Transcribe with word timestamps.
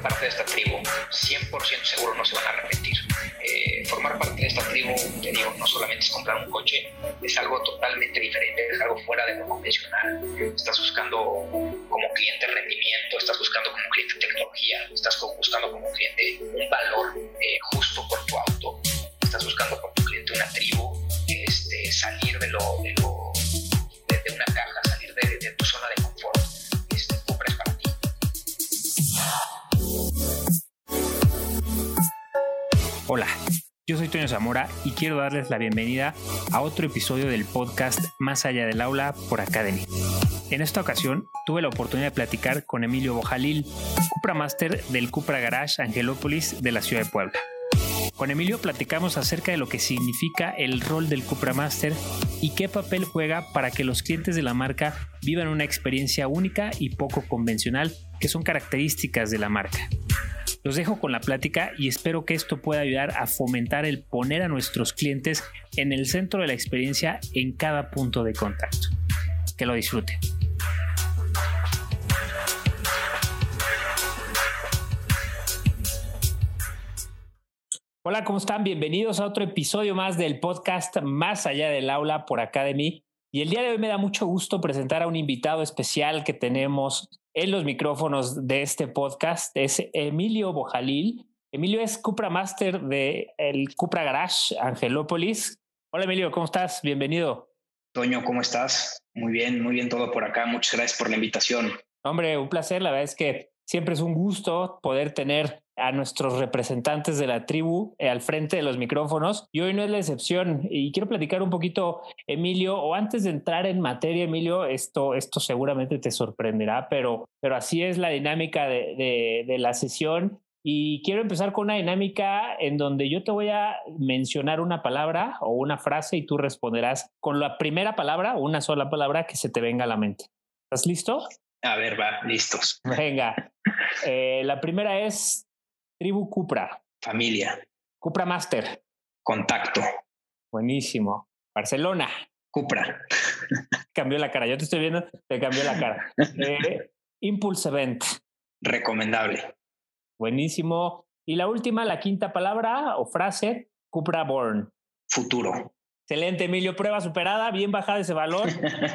parte 0.00 0.22
de 0.22 0.28
esta 0.28 0.44
tribu, 0.44 0.78
100% 1.10 1.84
seguro 1.84 2.14
no 2.14 2.24
se 2.24 2.34
van 2.34 2.46
a 2.46 2.48
arrepentir. 2.50 2.96
Eh, 3.40 3.84
formar 3.86 4.18
parte 4.18 4.40
de 4.42 4.46
esta 4.48 4.62
tribu, 4.68 4.94
te 5.22 5.32
digo, 5.32 5.54
no 5.56 5.66
solamente 5.66 6.04
es 6.04 6.10
comprar 6.10 6.44
un 6.44 6.50
coche, 6.50 6.92
es 7.22 7.38
algo 7.38 7.62
totalmente 7.62 8.20
diferente, 8.20 8.66
es 8.70 8.80
algo 8.80 8.98
fuera 9.04 9.24
de 9.26 9.36
lo 9.36 9.48
convencional. 9.48 10.20
Estás 10.54 10.78
buscando 10.78 11.16
como 11.88 12.12
cliente 12.14 12.46
rendimiento, 12.46 13.18
estás 13.18 13.38
buscando 13.38 13.70
como 13.70 13.84
cliente 13.90 14.14
tecnología, 14.14 14.88
estás 14.92 15.20
buscando 15.36 15.70
como 15.70 15.90
cliente 15.92 16.38
un 16.40 16.70
valor 16.70 17.12
eh, 17.40 17.58
justo 17.72 18.06
por 18.08 18.24
tu 18.26 18.38
auto, 18.38 18.80
estás 19.22 19.44
buscando 19.44 19.80
como 19.80 19.94
cliente 19.94 20.32
una 20.32 20.48
tribu, 20.50 21.08
este, 21.28 21.92
salir 21.92 22.38
de 22.38 22.48
lo, 22.48 22.58
de, 22.82 22.94
lo, 22.94 22.97
de, 22.97 22.97
soy 34.08 34.20
Toño 34.20 34.28
Zamora 34.28 34.68
y 34.84 34.92
quiero 34.92 35.16
darles 35.16 35.50
la 35.50 35.58
bienvenida 35.58 36.14
a 36.52 36.60
otro 36.60 36.86
episodio 36.86 37.26
del 37.26 37.44
podcast 37.44 38.00
Más 38.18 38.46
allá 38.46 38.66
del 38.66 38.80
aula 38.80 39.14
por 39.28 39.40
Academy. 39.40 39.84
En 40.50 40.62
esta 40.62 40.80
ocasión 40.80 41.28
tuve 41.44 41.62
la 41.62 41.68
oportunidad 41.68 42.08
de 42.08 42.14
platicar 42.14 42.64
con 42.64 42.84
Emilio 42.84 43.14
Bojalil, 43.14 43.66
Cupra 44.10 44.34
Master 44.34 44.82
del 44.84 45.10
Cupra 45.10 45.40
Garage 45.40 45.82
Angelópolis 45.82 46.62
de 46.62 46.72
la 46.72 46.80
ciudad 46.80 47.04
de 47.04 47.10
Puebla. 47.10 47.38
Con 48.16 48.30
Emilio 48.30 48.58
platicamos 48.58 49.18
acerca 49.18 49.52
de 49.52 49.58
lo 49.58 49.68
que 49.68 49.78
significa 49.78 50.50
el 50.50 50.80
rol 50.80 51.08
del 51.08 51.22
Cupra 51.22 51.52
Master 51.52 51.92
y 52.40 52.54
qué 52.54 52.68
papel 52.68 53.04
juega 53.04 53.52
para 53.52 53.70
que 53.70 53.84
los 53.84 54.02
clientes 54.02 54.36
de 54.36 54.42
la 54.42 54.54
marca 54.54 54.94
vivan 55.22 55.48
una 55.48 55.64
experiencia 55.64 56.28
única 56.28 56.70
y 56.78 56.96
poco 56.96 57.24
convencional 57.28 57.92
que 58.20 58.28
son 58.28 58.42
características 58.42 59.30
de 59.30 59.38
la 59.38 59.48
marca. 59.48 59.88
Los 60.68 60.76
dejo 60.76 61.00
con 61.00 61.12
la 61.12 61.20
plática 61.20 61.72
y 61.78 61.88
espero 61.88 62.26
que 62.26 62.34
esto 62.34 62.60
pueda 62.60 62.82
ayudar 62.82 63.12
a 63.16 63.26
fomentar 63.26 63.86
el 63.86 64.02
poner 64.02 64.42
a 64.42 64.48
nuestros 64.48 64.92
clientes 64.92 65.42
en 65.78 65.94
el 65.94 66.04
centro 66.04 66.42
de 66.42 66.48
la 66.48 66.52
experiencia 66.52 67.20
en 67.32 67.52
cada 67.52 67.90
punto 67.90 68.22
de 68.22 68.34
contacto. 68.34 68.88
Que 69.56 69.64
lo 69.64 69.72
disfruten. 69.72 70.18
Hola, 78.02 78.24
¿cómo 78.24 78.36
están? 78.36 78.62
Bienvenidos 78.62 79.20
a 79.20 79.24
otro 79.24 79.44
episodio 79.44 79.94
más 79.94 80.18
del 80.18 80.38
podcast 80.38 81.00
Más 81.00 81.46
allá 81.46 81.70
del 81.70 81.88
aula 81.88 82.26
por 82.26 82.40
Academy. 82.40 83.07
Y 83.30 83.42
el 83.42 83.50
día 83.50 83.60
de 83.60 83.72
hoy 83.72 83.78
me 83.78 83.88
da 83.88 83.98
mucho 83.98 84.24
gusto 84.24 84.58
presentar 84.62 85.02
a 85.02 85.06
un 85.06 85.14
invitado 85.14 85.60
especial 85.60 86.24
que 86.24 86.32
tenemos 86.32 87.10
en 87.34 87.50
los 87.50 87.62
micrófonos 87.62 88.46
de 88.46 88.62
este 88.62 88.88
podcast. 88.88 89.54
Es 89.54 89.82
Emilio 89.92 90.54
Bojalil. 90.54 91.26
Emilio 91.52 91.82
es 91.82 91.98
Cupra 91.98 92.30
Master 92.30 92.80
de 92.80 93.34
el 93.36 93.74
Cupra 93.76 94.02
Garage 94.02 94.58
Angelópolis. 94.58 95.60
Hola 95.92 96.04
Emilio, 96.04 96.30
¿cómo 96.30 96.46
estás? 96.46 96.80
Bienvenido. 96.82 97.52
Toño, 97.92 98.24
¿cómo 98.24 98.40
estás? 98.40 99.02
Muy 99.12 99.32
bien, 99.32 99.62
muy 99.62 99.74
bien 99.74 99.90
todo 99.90 100.10
por 100.10 100.24
acá. 100.24 100.46
Muchas 100.46 100.76
gracias 100.76 100.98
por 100.98 101.10
la 101.10 101.16
invitación. 101.16 101.72
Hombre, 102.04 102.38
un 102.38 102.48
placer. 102.48 102.80
La 102.80 102.90
verdad 102.90 103.04
es 103.04 103.14
que 103.14 103.50
siempre 103.68 103.92
es 103.92 104.00
un 104.00 104.14
gusto 104.14 104.78
poder 104.82 105.12
tener 105.12 105.62
a 105.76 105.92
nuestros 105.92 106.38
representantes 106.38 107.18
de 107.18 107.26
la 107.26 107.44
tribu 107.44 107.94
eh, 107.98 108.08
al 108.08 108.22
frente 108.22 108.56
de 108.56 108.62
los 108.62 108.78
micrófonos 108.78 109.46
y 109.52 109.60
hoy 109.60 109.74
no 109.74 109.82
es 109.82 109.90
la 109.90 109.98
excepción 109.98 110.66
y 110.70 110.90
quiero 110.90 111.08
platicar 111.08 111.42
un 111.42 111.50
poquito 111.50 112.00
Emilio 112.26 112.78
o 112.78 112.94
antes 112.94 113.24
de 113.24 113.30
entrar 113.30 113.66
en 113.66 113.80
materia 113.80 114.24
Emilio 114.24 114.64
esto 114.64 115.14
esto 115.14 115.38
seguramente 115.38 115.98
te 115.98 116.10
sorprenderá 116.10 116.88
pero 116.88 117.26
pero 117.40 117.56
así 117.56 117.82
es 117.82 117.98
la 117.98 118.08
dinámica 118.08 118.66
de, 118.66 119.56
la 119.58 119.74
sesión 119.74 120.40
y 120.64 121.02
quiero 121.02 121.20
empezar 121.20 121.52
con 121.52 121.64
una 121.64 121.74
dinámica 121.74 122.56
en 122.58 122.78
donde 122.78 123.08
yo 123.10 123.22
te 123.22 123.30
voy 123.30 123.50
a 123.50 123.76
mencionar 123.98 124.60
una 124.60 124.82
palabra 124.82 125.36
o 125.40 125.50
una 125.50 125.78
frase 125.78 126.16
y 126.16 126.26
tú 126.26 126.38
responderás 126.38 127.10
con 127.20 127.38
la 127.38 127.58
primera 127.58 127.94
palabra 127.94 128.36
una 128.36 128.60
sola 128.60 128.88
palabra 128.88 129.26
que 129.26 129.36
se 129.36 129.50
te 129.50 129.60
venga 129.60 129.84
a 129.84 129.88
la 129.88 129.96
mente. 129.96 130.26
¿Estás 130.70 130.86
listo? 130.86 131.26
A 131.62 131.76
ver, 131.76 131.98
va, 131.98 132.22
listos. 132.24 132.80
Venga. 132.84 133.52
Eh, 134.06 134.42
la 134.44 134.60
primera 134.60 135.00
es 135.00 135.48
Tribu 136.00 136.28
Cupra. 136.30 136.82
Familia. 137.02 137.58
Cupra 138.00 138.24
Master. 138.24 138.82
Contacto. 139.22 139.82
Buenísimo. 140.52 141.28
Barcelona. 141.54 142.08
Cupra. 142.50 143.00
cambió 143.94 144.18
la 144.18 144.30
cara. 144.30 144.46
Yo 144.46 144.56
te 144.56 144.64
estoy 144.64 144.80
viendo, 144.80 145.04
te 145.28 145.40
cambió 145.40 145.64
la 145.64 145.78
cara. 145.78 146.12
Eh, 146.38 146.90
Impulse 147.20 147.68
Event. 147.68 148.04
Recomendable. 148.62 149.56
Buenísimo. 150.18 151.06
Y 151.26 151.36
la 151.36 151.48
última, 151.48 151.84
la 151.84 152.00
quinta 152.00 152.32
palabra 152.32 152.96
o 152.96 153.06
frase, 153.06 153.70
Cupra 153.90 154.24
Born. 154.24 154.72
Futuro. 155.10 155.74
Excelente, 156.04 156.44
Emilio. 156.44 156.74
Prueba 156.74 157.00
superada, 157.00 157.50
bien 157.50 157.70
bajada 157.70 157.98
ese 157.98 158.14
valor. 158.14 158.48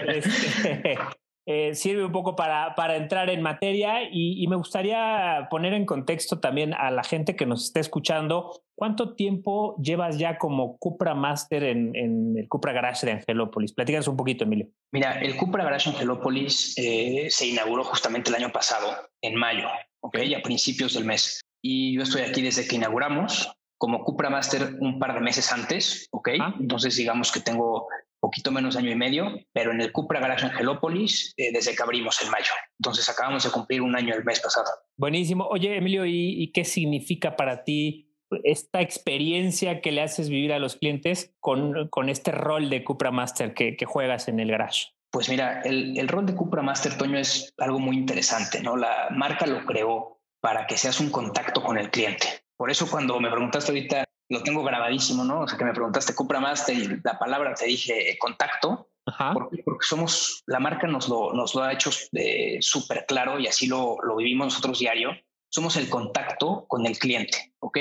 este, 0.07 0.97
eh, 1.45 1.75
sirve 1.75 2.05
un 2.05 2.11
poco 2.11 2.35
para, 2.35 2.73
para 2.75 2.95
entrar 2.95 3.29
en 3.29 3.41
materia 3.41 4.03
y, 4.03 4.41
y, 4.41 4.47
me 4.47 4.55
gustaría 4.55 5.47
poner 5.49 5.73
en 5.73 5.85
contexto 5.85 6.39
también 6.39 6.73
a 6.73 6.89
la 6.89 7.03
gente 7.03 7.35
que 7.35 7.45
nos 7.45 7.65
esté 7.65 7.81
escuchando. 7.81 8.63
¿Cuánto 8.75 9.15
tiempo 9.15 9.75
llevas 9.81 10.17
ya 10.17 10.37
como 10.37 10.77
Cupra 10.77 11.15
Master 11.15 11.63
en, 11.63 11.95
en 11.95 12.37
el 12.37 12.47
Cupra 12.47 12.71
Garage 12.71 13.05
de 13.05 13.11
Angelópolis? 13.11 13.73
Platícanos 13.73 14.07
un 14.07 14.15
poquito, 14.15 14.45
Emilio. 14.45 14.69
Mira, 14.93 15.19
el 15.19 15.35
Cupra 15.35 15.65
Garage 15.65 15.89
Angelópolis 15.89 16.75
eh, 16.77 17.27
se 17.29 17.47
inauguró 17.47 17.83
justamente 17.83 18.29
el 18.29 18.35
año 18.35 18.51
pasado, 18.53 18.95
en 19.21 19.35
mayo, 19.35 19.67
¿ok? 20.01 20.19
A 20.37 20.41
principios 20.41 20.93
del 20.93 21.03
mes. 21.03 21.41
Y 21.61 21.95
yo 21.95 22.03
estoy 22.03 22.21
aquí 22.21 22.41
desde 22.41 22.65
que 22.67 22.77
inauguramos 22.77 23.51
como 23.77 24.05
Cupra 24.05 24.29
Master 24.29 24.75
un 24.79 24.97
par 24.97 25.13
de 25.13 25.19
meses 25.19 25.51
antes, 25.51 26.07
¿ok? 26.11 26.29
Ah. 26.39 26.55
Entonces 26.57 26.95
digamos 26.95 27.33
que 27.33 27.41
tengo 27.41 27.89
poquito 28.23 28.51
menos 28.51 28.75
de 28.75 28.79
año 28.79 28.91
y 28.91 28.95
medio, 28.95 29.38
pero 29.51 29.73
en 29.73 29.81
el 29.81 29.91
Cupra 29.91 30.22
Garage 30.22 30.45
Angelópolis 30.45 31.34
eh, 31.35 31.51
desde 31.51 31.75
que 31.75 31.84
abrimos 31.84 32.22
en 32.22 32.29
mayo. 32.31 32.53
Entonces 32.79 33.09
acabamos 33.09 33.44
de 33.44 33.51
cumplir 33.51 33.81
un 33.81 33.97
año 33.97 34.16
el 34.16 34.23
mes 34.23 34.39
pasado. 34.39 34.66
Buenísimo. 34.95 35.45
Oye, 35.47 35.75
Emilio, 35.75 36.06
¿y, 36.06 36.41
¿y, 36.41 36.53
qué 36.53 36.63
significa 36.63 37.35
para 37.35 37.66
ti 37.66 38.09
esta 38.45 38.79
experiencia 38.79 39.81
que 39.81 39.91
le 39.91 40.01
haces 40.01 40.29
vivir 40.29 40.53
a 40.53 40.59
los 40.59 40.78
clientes 40.78 41.35
con, 41.41 41.89
con 41.89 42.07
este 42.07 42.31
rol 42.31 42.69
de 42.69 42.85
Cupra 42.85 43.11
Master 43.11 43.53
que, 43.53 43.75
que 43.75 43.85
juegas 43.85 44.29
en 44.29 44.40
el 44.40 44.50
garage? 44.50 44.94
Pues 45.11 45.28
mira, 45.28 45.61
el, 45.63 46.00
el 46.00 46.07
rol 46.07 46.25
de 46.25 46.34
Cupra 46.34 46.61
Master, 46.61 46.97
Toño, 46.97 47.19
es 47.19 47.53
algo 47.57 47.79
muy 47.79 47.97
interesante, 47.97 48.63
¿no? 48.63 48.78
La 48.78 49.09
marca 49.11 49.45
lo 49.45 49.66
creó 49.66 50.22
para 50.40 50.66
que 50.66 50.78
seas 50.78 51.01
un 51.01 51.09
contacto 51.09 51.61
con 51.61 51.78
el 51.78 51.91
cliente. 51.91 52.28
Por 52.55 52.72
eso 52.72 52.90
cuando 52.90 53.19
me 53.19 53.29
preguntaste 53.29 53.72
ahorita 53.72 54.05
lo 54.33 54.44
tengo 54.44 54.63
grabadísimo, 54.63 55.23
¿no? 55.23 55.41
O 55.41 55.47
sea, 55.47 55.57
que 55.57 55.63
me 55.63 55.73
preguntaste 55.73 56.16
Cupra 56.16 56.39
Master 56.39 56.75
y 56.75 56.99
la 57.03 57.19
palabra 57.19 57.53
te 57.53 57.66
dije 57.66 58.11
eh, 58.11 58.17
contacto, 58.17 58.89
porque, 59.33 59.61
porque, 59.63 59.85
somos, 59.85 60.44
la 60.47 60.59
marca 60.59 60.88
nos 60.88 61.07
lo, 61.07 61.33
nos 61.33 61.53
lo 61.55 61.63
ha 61.63 61.73
hecho 61.73 61.91
eh, 62.13 62.57
súper 62.61 63.05
claro 63.05 63.39
y 63.39 63.47
así 63.47 63.67
lo, 63.67 63.97
lo 64.01 64.16
vivimos 64.16 64.47
nosotros 64.47 64.79
diario. 64.79 65.11
Somos 65.49 65.77
el 65.77 65.88
contacto 65.88 66.66
con 66.67 66.85
el 66.85 66.97
cliente, 66.97 67.53
¿ok? 67.59 67.77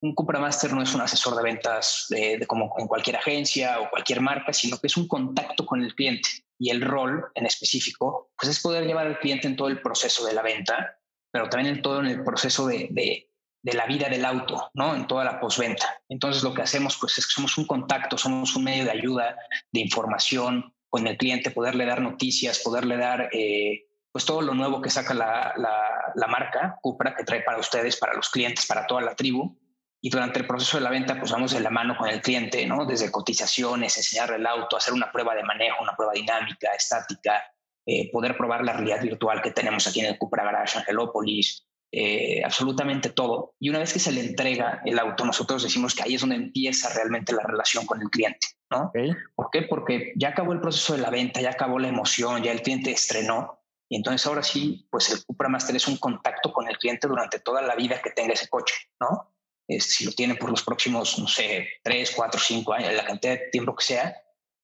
Un 0.00 0.14
Cupra 0.14 0.40
Master 0.40 0.72
no 0.72 0.82
es 0.82 0.92
un 0.94 1.00
asesor 1.00 1.36
de 1.36 1.42
ventas 1.42 2.06
de, 2.10 2.38
de 2.38 2.46
como 2.46 2.74
en 2.78 2.88
cualquier 2.88 3.16
agencia 3.16 3.80
o 3.80 3.88
cualquier 3.88 4.20
marca, 4.20 4.52
sino 4.52 4.78
que 4.78 4.88
es 4.88 4.96
un 4.96 5.06
contacto 5.06 5.64
con 5.64 5.82
el 5.82 5.94
cliente. 5.94 6.28
Y 6.58 6.70
el 6.70 6.82
rol 6.82 7.24
en 7.34 7.46
específico, 7.46 8.32
pues 8.38 8.50
es 8.50 8.60
poder 8.60 8.84
llevar 8.84 9.06
al 9.06 9.18
cliente 9.18 9.46
en 9.46 9.56
todo 9.56 9.68
el 9.68 9.80
proceso 9.80 10.26
de 10.26 10.34
la 10.34 10.42
venta, 10.42 10.98
pero 11.30 11.48
también 11.48 11.76
en 11.76 11.82
todo 11.82 12.00
en 12.00 12.06
el 12.06 12.24
proceso 12.24 12.66
de, 12.66 12.88
de 12.90 13.30
de 13.64 13.72
la 13.72 13.86
vida 13.86 14.10
del 14.10 14.26
auto, 14.26 14.70
¿no? 14.74 14.94
En 14.94 15.06
toda 15.06 15.24
la 15.24 15.40
postventa. 15.40 15.98
Entonces 16.10 16.42
lo 16.42 16.52
que 16.52 16.60
hacemos 16.60 16.98
pues 17.00 17.16
es 17.16 17.26
que 17.26 17.32
somos 17.32 17.56
un 17.56 17.66
contacto, 17.66 18.18
somos 18.18 18.54
un 18.56 18.64
medio 18.64 18.84
de 18.84 18.90
ayuda, 18.90 19.36
de 19.72 19.80
información 19.80 20.74
con 20.90 21.06
el 21.06 21.16
cliente, 21.16 21.50
poderle 21.50 21.86
dar 21.86 22.02
noticias, 22.02 22.58
poderle 22.58 22.98
dar 22.98 23.30
eh, 23.32 23.86
pues 24.12 24.26
todo 24.26 24.42
lo 24.42 24.52
nuevo 24.52 24.82
que 24.82 24.90
saca 24.90 25.14
la, 25.14 25.54
la, 25.56 26.26
marca 26.26 26.78
Cupra 26.82 27.16
que 27.16 27.24
trae 27.24 27.40
para 27.40 27.58
ustedes, 27.58 27.96
para 27.96 28.12
los 28.12 28.28
clientes, 28.28 28.66
para 28.66 28.86
toda 28.86 29.00
la 29.00 29.16
tribu. 29.16 29.58
Y 30.02 30.10
durante 30.10 30.38
el 30.38 30.46
proceso 30.46 30.76
de 30.76 30.84
la 30.84 30.90
venta, 30.90 31.18
pues 31.18 31.32
vamos 31.32 31.52
de 31.52 31.60
la 31.60 31.70
mano 31.70 31.96
con 31.96 32.10
el 32.10 32.20
cliente, 32.20 32.66
¿no? 32.66 32.84
Desde 32.84 33.10
cotizaciones, 33.10 33.96
enseñarle 33.96 34.36
el 34.36 34.46
auto, 34.46 34.76
hacer 34.76 34.92
una 34.92 35.10
prueba 35.10 35.34
de 35.34 35.42
manejo, 35.42 35.82
una 35.82 35.96
prueba 35.96 36.12
dinámica, 36.12 36.68
estática, 36.76 37.42
eh, 37.86 38.10
poder 38.12 38.36
probar 38.36 38.62
la 38.62 38.74
realidad 38.74 39.00
virtual 39.00 39.40
que 39.40 39.52
tenemos 39.52 39.86
aquí 39.86 40.00
en 40.00 40.06
el 40.06 40.18
Cupra 40.18 40.44
Garage 40.44 40.78
Angelópolis, 40.78 41.66
eh, 41.96 42.42
absolutamente 42.44 43.10
todo. 43.10 43.54
Y 43.60 43.70
una 43.70 43.78
vez 43.78 43.92
que 43.92 44.00
se 44.00 44.10
le 44.10 44.20
entrega 44.20 44.82
el 44.84 44.98
auto, 44.98 45.24
nosotros 45.24 45.62
decimos 45.62 45.94
que 45.94 46.02
ahí 46.02 46.16
es 46.16 46.22
donde 46.22 46.34
empieza 46.34 46.92
realmente 46.92 47.32
la 47.32 47.44
relación 47.44 47.86
con 47.86 48.02
el 48.02 48.10
cliente. 48.10 48.48
¿no? 48.68 48.88
Okay. 48.88 49.12
¿Por 49.36 49.48
qué? 49.52 49.62
Porque 49.62 50.12
ya 50.16 50.30
acabó 50.30 50.52
el 50.52 50.60
proceso 50.60 50.94
de 50.94 51.02
la 51.02 51.10
venta, 51.10 51.40
ya 51.40 51.50
acabó 51.50 51.78
la 51.78 51.86
emoción, 51.86 52.42
ya 52.42 52.50
el 52.50 52.62
cliente 52.62 52.90
estrenó. 52.90 53.60
Y 53.88 53.96
entonces 53.96 54.26
ahora 54.26 54.42
sí, 54.42 54.88
pues 54.90 55.08
el 55.10 55.24
Cupra 55.24 55.48
Master 55.48 55.76
es 55.76 55.86
un 55.86 55.98
contacto 55.98 56.52
con 56.52 56.66
el 56.66 56.76
cliente 56.78 57.06
durante 57.06 57.38
toda 57.38 57.62
la 57.62 57.76
vida 57.76 58.02
que 58.02 58.10
tenga 58.10 58.32
ese 58.32 58.48
coche, 58.48 58.74
¿no? 58.98 59.32
Es, 59.68 59.84
si 59.94 60.04
lo 60.04 60.10
tiene 60.10 60.34
por 60.34 60.50
los 60.50 60.64
próximos, 60.64 61.16
no 61.20 61.28
sé, 61.28 61.68
tres, 61.84 62.12
cuatro, 62.16 62.40
cinco 62.40 62.72
años, 62.72 62.92
la 62.92 63.04
cantidad 63.04 63.34
de 63.34 63.50
tiempo 63.52 63.76
que 63.76 63.84
sea, 63.84 64.16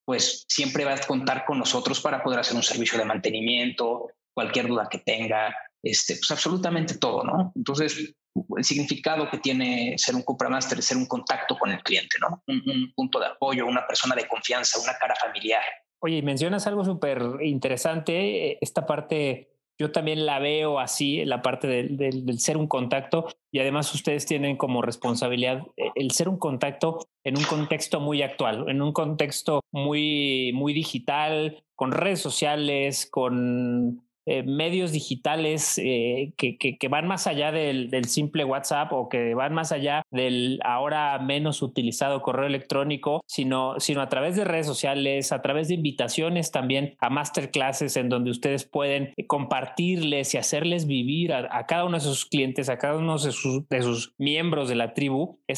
pues 0.04 0.44
siempre 0.48 0.84
va 0.84 0.94
a 0.94 1.00
contar 1.06 1.44
con 1.44 1.60
nosotros 1.60 2.00
para 2.00 2.24
poder 2.24 2.40
hacer 2.40 2.56
un 2.56 2.64
servicio 2.64 2.98
de 2.98 3.04
mantenimiento, 3.04 4.08
cualquier 4.34 4.66
duda 4.66 4.88
que 4.90 4.98
tenga, 4.98 5.54
este, 5.82 6.14
pues 6.14 6.30
absolutamente 6.30 6.98
todo, 6.98 7.24
¿no? 7.24 7.52
Entonces, 7.56 8.14
el 8.56 8.64
significado 8.64 9.28
que 9.30 9.38
tiene 9.38 9.94
ser 9.98 10.14
un 10.14 10.22
Cupra 10.22 10.48
Master 10.48 10.78
es 10.78 10.84
ser 10.86 10.96
un 10.96 11.06
contacto 11.06 11.56
con 11.58 11.70
el 11.70 11.82
cliente, 11.82 12.16
¿no? 12.20 12.42
Un, 12.46 12.92
punto 12.94 13.18
de 13.18 13.26
apoyo, 13.26 13.66
una 13.66 13.86
persona 13.86 14.14
de 14.14 14.28
confianza, 14.28 14.80
una 14.80 14.96
cara 14.98 15.14
familiar. 15.14 15.62
Oye, 16.02 16.22
mencionas 16.22 16.66
algo 16.66 16.84
súper 16.84 17.22
interesante, 17.42 18.62
esta 18.64 18.86
parte 18.86 19.50
yo 19.80 19.92
también 19.92 20.26
la 20.26 20.38
veo 20.38 20.78
así, 20.78 21.24
la 21.24 21.40
parte 21.40 21.66
del, 21.66 21.96
del, 21.96 22.38
ser 22.38 22.58
un 22.58 22.66
contacto, 22.66 23.28
y 23.50 23.60
además 23.60 23.94
ustedes 23.94 24.26
tienen 24.26 24.58
como 24.58 24.82
responsabilidad 24.82 25.62
eh, 25.78 25.90
el 25.94 26.10
ser 26.10 26.28
un 26.28 26.36
contacto 26.36 26.98
en 27.24 27.38
un 27.38 27.44
contexto 27.44 27.98
muy 27.98 28.20
actual, 28.20 28.68
en 28.68 28.82
un 28.82 28.92
contexto 28.92 29.62
muy, 29.72 30.52
muy 30.52 30.74
digital, 30.74 31.64
con 31.76 31.92
redes 31.92 32.20
sociales, 32.20 33.08
con 33.10 34.02
eh, 34.32 34.44
medios 34.44 34.92
digitales 34.92 35.76
eh, 35.82 36.32
que, 36.36 36.88
van 36.88 37.08
más 37.08 37.26
allá 37.26 37.50
del, 37.50 37.90
simple 38.04 38.44
WhatsApp 38.44 38.92
o 38.92 39.08
que 39.08 39.34
van 39.34 39.52
más 39.52 39.72
allá 39.72 40.04
del 40.12 40.60
ahora 40.62 41.18
menos 41.18 41.62
utilizado 41.62 42.22
correo 42.22 42.46
electrónico, 42.46 43.24
sino, 43.26 43.80
sino 43.80 44.00
a 44.00 44.08
través 44.08 44.36
de 44.36 44.44
redes 44.44 44.66
sociales, 44.66 45.32
a 45.32 45.42
través 45.42 45.66
de 45.66 45.74
invitaciones 45.74 46.52
también 46.52 46.94
a 47.00 47.10
masterclasses 47.10 47.96
en 47.96 48.08
donde 48.08 48.30
ustedes 48.30 48.64
pueden 48.64 49.14
compartirles 49.26 50.32
y 50.34 50.38
hacerles 50.38 50.86
vivir 50.86 51.32
a, 51.32 51.66
cada 51.66 51.84
uno 51.84 51.96
de 51.96 52.04
sus 52.04 52.24
clientes, 52.24 52.68
a 52.68 52.78
cada 52.78 52.98
uno 52.98 53.18
de 53.18 53.32
sus, 53.32 54.14
miembros 54.16 54.68
de 54.68 54.76
la 54.76 54.94
tribu, 54.94 55.40
e, 55.48 55.54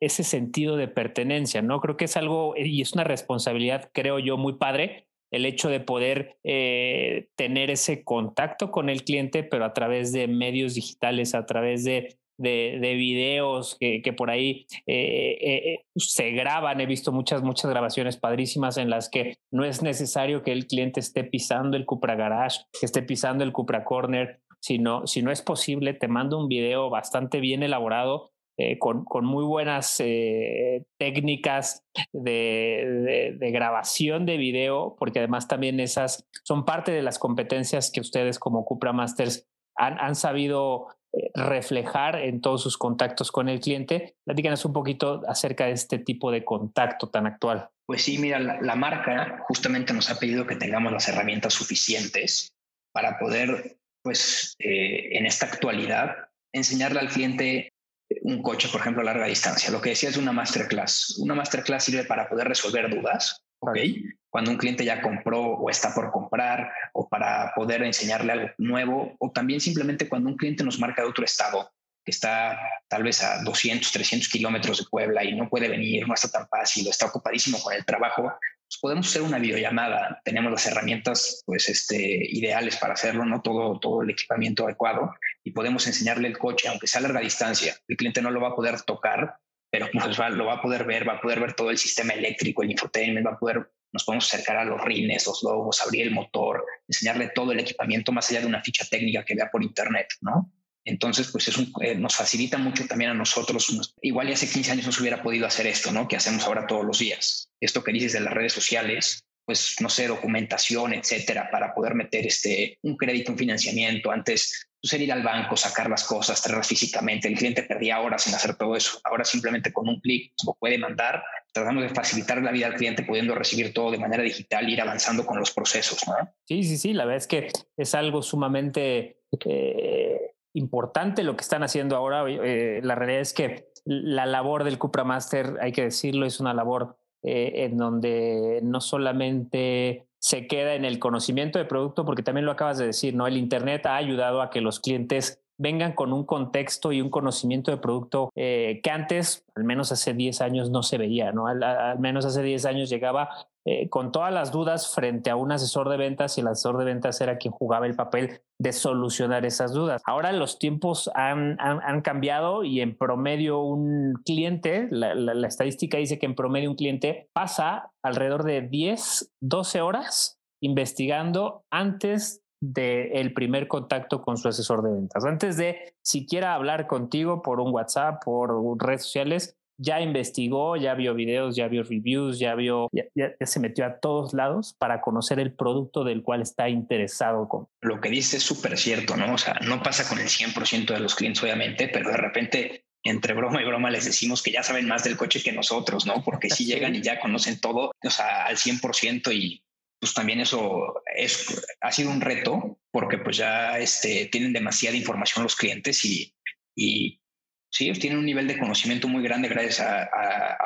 ese 0.00 0.24
sentido 0.24 0.76
de 0.76 0.88
pertenencia, 0.88 1.60
¿no? 1.60 1.80
Creo 1.80 1.98
que 1.98 2.06
es 2.06 2.16
algo 2.16 2.54
y 2.56 2.80
es 2.80 2.94
una 2.94 3.04
responsabilidad, 3.04 3.90
creo 3.92 4.18
yo, 4.18 4.38
muy 4.38 4.54
padre 4.54 5.09
el 5.30 5.46
hecho 5.46 5.68
de 5.68 5.80
poder 5.80 6.36
eh, 6.44 7.28
tener 7.36 7.70
ese 7.70 8.04
contacto 8.04 8.70
con 8.70 8.88
el 8.88 9.04
cliente, 9.04 9.42
pero 9.42 9.64
a 9.64 9.72
través 9.72 10.12
de 10.12 10.28
medios 10.28 10.74
digitales, 10.74 11.34
a 11.34 11.46
través 11.46 11.84
de, 11.84 12.18
de, 12.40 12.94
videos 12.94 13.76
que, 13.78 14.12
por 14.16 14.30
ahí 14.30 14.66
eh, 14.86 15.38
eh, 15.40 15.84
se 15.96 16.30
graban. 16.30 16.80
He 16.80 16.86
visto 16.86 17.12
muchas, 17.12 17.42
muchas 17.42 17.70
grabaciones 17.70 18.16
padrísimas 18.16 18.76
en 18.76 18.90
las 18.90 19.08
que 19.08 19.36
no 19.50 19.64
es 19.64 19.82
necesario 19.82 20.42
que 20.42 20.52
el 20.52 20.66
cliente 20.66 21.00
esté 21.00 21.24
pisando 21.24 21.76
el 21.76 21.86
Cupra 21.86 22.16
Garage, 22.16 22.62
que 22.78 22.86
esté 22.86 23.02
pisando 23.02 23.44
el 23.44 23.52
Cupra 23.52 23.84
Corner, 23.84 24.40
sino 24.60 25.06
si 25.06 25.22
no 25.22 25.30
es 25.30 25.42
posible, 25.42 25.94
te 25.94 26.08
mando 26.08 26.38
un 26.38 26.48
video 26.48 26.90
bastante 26.90 27.40
bien 27.40 27.62
elaborado 27.62 28.29
eh, 28.62 28.78
con, 28.78 29.06
muy 29.24 29.44
buenas 29.44 30.00
eh, 30.00 30.84
técnicas 30.98 31.82
de, 32.12 33.38
grabación 33.40 34.26
de 34.26 34.36
video, 34.36 34.96
porque 34.98 35.20
además 35.20 35.48
también 35.48 35.80
esas 35.80 36.28
son 36.44 36.66
parte 36.66 36.92
de 36.92 37.02
las 37.02 37.18
competencias 37.18 37.90
que 37.90 38.00
ustedes 38.00 38.38
como 38.38 38.66
Cupra 38.66 38.92
Masters 38.92 39.48
han, 39.76 40.14
sabido 40.14 40.88
eh, 41.14 41.30
reflejar 41.34 42.16
en 42.16 42.42
todos 42.42 42.62
sus 42.62 42.76
contactos 42.76 43.32
con 43.32 43.48
el 43.48 43.60
cliente. 43.60 44.16
Platícanos 44.26 44.66
un 44.66 44.74
poquito 44.74 45.22
acerca 45.26 45.64
de 45.64 45.72
este 45.72 45.98
tipo 45.98 46.30
de 46.30 46.44
contacto 46.44 47.08
tan 47.08 47.26
actual. 47.26 47.70
Pues 47.86 48.02
sí, 48.02 48.18
mira, 48.18 48.38
la, 48.40 48.60
la 48.60 48.74
marca 48.74 49.42
justamente 49.48 49.94
nos 49.94 50.10
ha 50.10 50.18
pedido 50.18 50.46
que 50.46 50.56
tengamos 50.56 50.92
las 50.92 51.08
herramientas 51.08 51.54
suficientes 51.54 52.52
para 52.92 53.18
poder, 53.18 53.78
pues, 54.02 54.54
en 54.58 55.24
esta 55.24 55.46
actualidad, 55.46 56.14
enseñarle 56.52 57.00
al 57.00 57.08
cliente 57.08 57.70
un 58.22 58.42
coche, 58.42 58.68
por 58.68 58.80
ejemplo, 58.80 59.02
a 59.02 59.04
larga 59.04 59.26
distancia. 59.26 59.70
Lo 59.70 59.80
que 59.80 59.90
decía 59.90 60.08
es 60.08 60.16
una 60.16 60.32
masterclass. 60.32 61.16
Una 61.18 61.34
masterclass 61.34 61.84
sirve 61.84 62.04
para 62.04 62.28
poder 62.28 62.48
resolver 62.48 62.90
dudas, 62.90 63.42
¿ok? 63.60 63.78
Cuando 64.28 64.50
un 64.50 64.56
cliente 64.56 64.84
ya 64.84 65.00
compró 65.00 65.40
o 65.40 65.70
está 65.70 65.94
por 65.94 66.10
comprar 66.10 66.72
o 66.92 67.08
para 67.08 67.52
poder 67.54 67.82
enseñarle 67.82 68.32
algo 68.32 68.48
nuevo 68.58 69.16
o 69.18 69.30
también 69.30 69.60
simplemente 69.60 70.08
cuando 70.08 70.28
un 70.28 70.36
cliente 70.36 70.64
nos 70.64 70.78
marca 70.78 71.02
de 71.02 71.08
otro 71.08 71.24
estado 71.24 71.70
que 72.04 72.12
está 72.12 72.58
tal 72.88 73.02
vez 73.02 73.22
a 73.22 73.42
200, 73.42 73.92
300 73.92 74.28
kilómetros 74.28 74.78
de 74.78 74.84
Puebla 74.90 75.22
y 75.22 75.36
no 75.36 75.48
puede 75.48 75.68
venir, 75.68 76.08
no 76.08 76.14
está 76.14 76.28
tan 76.28 76.48
fácil, 76.48 76.88
está 76.88 77.06
ocupadísimo 77.06 77.60
con 77.60 77.74
el 77.74 77.84
trabajo, 77.84 78.32
pues 78.70 78.78
podemos 78.80 79.08
hacer 79.08 79.22
una 79.22 79.40
videollamada. 79.40 80.20
Tenemos 80.24 80.52
las 80.52 80.64
herramientas 80.64 81.42
pues, 81.44 81.68
este, 81.68 81.96
ideales 81.96 82.76
para 82.76 82.94
hacerlo, 82.94 83.24
no 83.24 83.42
todo, 83.42 83.80
todo 83.80 84.02
el 84.02 84.10
equipamiento 84.10 84.64
adecuado 84.64 85.12
y 85.42 85.50
podemos 85.50 85.88
enseñarle 85.88 86.28
el 86.28 86.38
coche, 86.38 86.68
aunque 86.68 86.86
sea 86.86 87.00
a 87.00 87.02
larga 87.02 87.18
distancia. 87.18 87.74
El 87.88 87.96
cliente 87.96 88.22
no 88.22 88.30
lo 88.30 88.40
va 88.40 88.50
a 88.50 88.54
poder 88.54 88.80
tocar, 88.82 89.34
pero 89.72 89.88
pues, 89.92 90.16
lo 90.18 90.46
va 90.46 90.54
a 90.54 90.62
poder 90.62 90.84
ver, 90.84 91.08
va 91.08 91.14
a 91.14 91.20
poder 91.20 91.40
ver 91.40 91.54
todo 91.54 91.70
el 91.70 91.78
sistema 91.78 92.12
eléctrico, 92.12 92.62
el 92.62 92.70
infotainment, 92.70 93.26
va 93.26 93.32
a 93.32 93.38
poder, 93.40 93.72
nos 93.92 94.04
podemos 94.04 94.32
acercar 94.32 94.58
a 94.58 94.64
los 94.64 94.80
rines, 94.80 95.26
los 95.26 95.42
logos, 95.42 95.82
abrir 95.82 96.06
el 96.06 96.12
motor, 96.12 96.64
enseñarle 96.86 97.32
todo 97.34 97.50
el 97.50 97.58
equipamiento 97.58 98.12
más 98.12 98.30
allá 98.30 98.42
de 98.42 98.46
una 98.46 98.62
ficha 98.62 98.84
técnica 98.88 99.24
que 99.24 99.34
vea 99.34 99.50
por 99.50 99.64
internet, 99.64 100.06
¿no? 100.20 100.49
Entonces, 100.84 101.28
pues 101.30 101.48
es 101.48 101.58
eh, 101.82 101.94
nos 101.94 102.16
facilita 102.16 102.58
mucho 102.58 102.86
también 102.86 103.10
a 103.10 103.14
nosotros. 103.14 103.94
igual 104.00 104.28
ya 104.28 104.34
hace 104.34 104.48
15 104.48 104.72
años 104.72 104.86
no 104.86 104.92
se 104.92 105.00
hubiera 105.02 105.22
podido 105.22 105.46
hacer 105.46 105.66
esto, 105.66 105.92
¿no? 105.92 106.08
Que 106.08 106.16
hacemos 106.16 106.44
ahora 106.44 106.66
todos 106.66 106.84
los 106.84 106.98
días. 106.98 107.50
Esto 107.60 107.84
que 107.84 107.92
dices 107.92 108.12
de 108.12 108.20
las 108.20 108.32
redes 108.32 108.52
sociales, 108.52 109.24
pues 109.44 109.76
no 109.80 109.88
sé, 109.88 110.06
documentación, 110.06 110.94
etcétera, 110.94 111.50
para 111.50 111.74
poder 111.74 111.94
meter 111.94 112.26
este, 112.26 112.78
un 112.82 112.96
crédito, 112.96 113.32
un 113.32 113.38
financiamiento. 113.38 114.10
Antes, 114.10 114.68
pues 114.80 114.92
ir 114.94 115.12
al 115.12 115.22
banco, 115.22 115.56
sacar 115.56 115.90
las 115.90 116.04
cosas, 116.04 116.40
traerlas 116.40 116.68
físicamente. 116.68 117.28
El 117.28 117.36
cliente 117.36 117.62
perdía 117.64 118.00
horas 118.00 118.26
en 118.26 118.34
hacer 118.34 118.54
todo 118.54 118.76
eso. 118.76 119.00
Ahora 119.04 119.24
simplemente 119.24 119.72
con 119.72 119.88
un 119.88 120.00
clic 120.00 120.32
lo 120.46 120.54
puede 120.54 120.78
mandar. 120.78 121.22
Tratamos 121.52 121.82
de 121.82 121.88
facilitar 121.90 122.40
la 122.40 122.52
vida 122.52 122.66
al 122.66 122.74
cliente 122.74 123.02
pudiendo 123.02 123.34
recibir 123.34 123.74
todo 123.74 123.90
de 123.90 123.98
manera 123.98 124.22
digital 124.22 124.66
e 124.66 124.70
ir 124.70 124.80
avanzando 124.80 125.26
con 125.26 125.38
los 125.38 125.50
procesos, 125.50 126.06
¿no? 126.06 126.14
Sí, 126.46 126.62
sí, 126.62 126.78
sí. 126.78 126.92
La 126.92 127.04
verdad 127.04 127.18
es 127.18 127.26
que 127.26 127.48
es 127.76 127.94
algo 127.94 128.22
sumamente 128.22 129.18
eh, 129.44 130.30
importante 130.54 131.22
lo 131.22 131.36
que 131.36 131.42
están 131.42 131.62
haciendo 131.62 131.96
ahora. 131.96 132.24
Eh, 132.28 132.80
la 132.82 132.94
realidad 132.94 133.20
es 133.20 133.32
que 133.32 133.70
la 133.84 134.26
labor 134.26 134.64
del 134.64 134.78
Cupra 134.78 135.04
Master, 135.04 135.58
hay 135.60 135.72
que 135.72 135.82
decirlo, 135.82 136.26
es 136.26 136.40
una 136.40 136.54
labor 136.54 136.96
eh, 137.22 137.64
en 137.64 137.76
donde 137.76 138.60
no 138.62 138.80
solamente 138.80 140.06
se 140.18 140.46
queda 140.46 140.74
en 140.74 140.84
el 140.84 140.98
conocimiento 140.98 141.58
de 141.58 141.64
producto, 141.64 142.04
porque 142.04 142.22
también 142.22 142.44
lo 142.44 142.52
acabas 142.52 142.78
de 142.78 142.86
decir, 142.86 143.14
¿no? 143.14 143.26
El 143.26 143.36
Internet 143.36 143.86
ha 143.86 143.96
ayudado 143.96 144.42
a 144.42 144.50
que 144.50 144.60
los 144.60 144.80
clientes 144.80 145.42
vengan 145.60 145.92
con 145.92 146.14
un 146.14 146.24
contexto 146.24 146.90
y 146.90 147.02
un 147.02 147.10
conocimiento 147.10 147.70
de 147.70 147.76
producto 147.76 148.30
eh, 148.34 148.80
que 148.82 148.90
antes, 148.90 149.44
al 149.54 149.64
menos 149.64 149.92
hace 149.92 150.14
10 150.14 150.40
años, 150.40 150.70
no 150.70 150.82
se 150.82 150.96
veía, 150.96 151.32
¿no? 151.32 151.46
Al, 151.46 151.98
menos 151.98 152.24
hace 152.24 152.42
10 152.42 152.64
años 152.64 152.88
llegaba 152.88 153.28
eh, 153.66 153.90
con 153.90 154.10
todas 154.10 154.32
las 154.32 154.52
dudas 154.52 154.94
frente 154.94 155.28
a 155.28 155.36
un 155.36 155.52
asesor 155.52 155.88
de 155.90 155.98
ventas 155.98 156.38
y 156.38 156.40
el 156.40 156.48
asesor 156.48 156.78
de 156.78 156.86
ventas 156.86 157.20
era 157.20 157.36
quien 157.36 157.52
jugaba 157.52 157.86
el 157.86 157.94
papel 157.94 158.40
de 158.58 158.72
solucionar 158.72 159.44
esas 159.44 159.72
dudas. 159.72 160.00
Ahora 160.06 160.32
los 160.32 160.58
tiempos 160.58 161.10
han, 161.14 161.58
han, 161.60 162.00
cambiado 162.00 162.64
y 162.64 162.80
en 162.80 162.96
promedio 162.96 163.60
un 163.60 164.14
cliente, 164.24 164.88
la, 164.90 165.14
la 165.14 165.46
estadística 165.46 165.98
dice 165.98 166.18
que 166.18 166.26
en 166.26 166.34
promedio 166.34 166.70
un 166.70 166.76
cliente 166.76 167.28
pasa 167.34 167.92
alrededor 168.02 168.44
de 168.44 168.62
10, 168.62 169.34
12 169.40 169.80
horas 169.82 170.40
investigando 170.62 171.64
antes 171.70 172.42
del 172.62 173.32
primer 173.32 173.68
contacto 173.68 174.20
con 174.20 174.36
su 174.36 174.48
asesor 174.48 174.82
de 174.82 174.92
ventas. 174.92 175.24
Antes 175.24 175.56
de 175.56 175.94
siquiera 176.02 176.54
hablar 176.54 176.86
contigo 176.86 177.40
por 177.40 177.58
un 177.58 177.72
WhatsApp, 177.72 178.22
por 178.22 178.52
redes 178.82 179.04
sociales, 179.04 179.56
ya 179.80 180.00
investigó, 180.00 180.76
ya 180.76 180.94
vio 180.94 181.14
videos, 181.14 181.56
ya 181.56 181.66
vio 181.66 181.82
reviews, 181.82 182.38
ya 182.38 182.54
vio, 182.54 182.90
ya, 182.92 183.06
se 183.40 183.60
metió 183.60 183.86
a 183.86 183.98
todos 183.98 184.34
lados 184.34 184.74
para 184.78 185.00
conocer 185.00 185.40
el 185.40 185.54
producto 185.54 186.04
del 186.04 186.22
cual 186.22 186.42
está 186.42 186.68
interesado 186.68 187.48
con. 187.48 187.66
Lo 187.80 188.00
que 188.00 188.10
dice 188.10 188.36
es 188.36 188.42
súper 188.42 188.76
cierto, 188.76 189.16
¿no? 189.16 189.34
O 189.34 189.38
sea, 189.38 189.54
no 189.66 189.82
pasa 189.82 190.06
con 190.06 190.18
el 190.18 190.28
100% 190.28 190.92
de 190.92 191.00
los 191.00 191.14
clientes, 191.14 191.42
obviamente, 191.42 191.88
pero 191.88 192.10
de 192.10 192.16
repente 192.18 192.84
entre 193.02 193.32
broma 193.32 193.62
y 193.62 193.64
broma 193.64 193.90
les 193.90 194.04
decimos 194.04 194.42
que 194.42 194.52
ya 194.52 194.62
saben 194.62 194.86
más 194.86 195.04
del 195.04 195.16
coche 195.16 195.42
que 195.42 195.52
nosotros, 195.52 196.04
¿no? 196.04 196.22
Porque 196.22 196.50
si 196.50 196.66
llegan 196.66 196.94
y 196.94 197.00
ya 197.00 197.18
conocen 197.18 197.58
todo, 197.58 197.92
o 198.04 198.10
sea, 198.10 198.44
al 198.44 198.58
100% 198.58 199.34
y 199.34 199.64
pues 199.98 200.12
también 200.12 200.40
eso 200.40 201.02
es, 201.16 201.66
ha 201.80 201.92
sido 201.92 202.10
un 202.10 202.20
reto 202.20 202.78
porque 202.90 203.16
pues 203.16 203.38
ya 203.38 203.78
este, 203.78 204.26
tienen 204.26 204.52
demasiada 204.52 204.96
información 204.96 205.42
los 205.42 205.56
clientes 205.56 206.04
y, 206.04 206.34
y 206.74 207.19
sí, 207.70 207.90
tienen 207.92 208.18
un 208.18 208.26
nivel 208.26 208.46
de 208.46 208.58
conocimiento 208.58 209.08
muy 209.08 209.22
grande 209.22 209.48
gracias 209.48 209.80
a, 209.80 210.08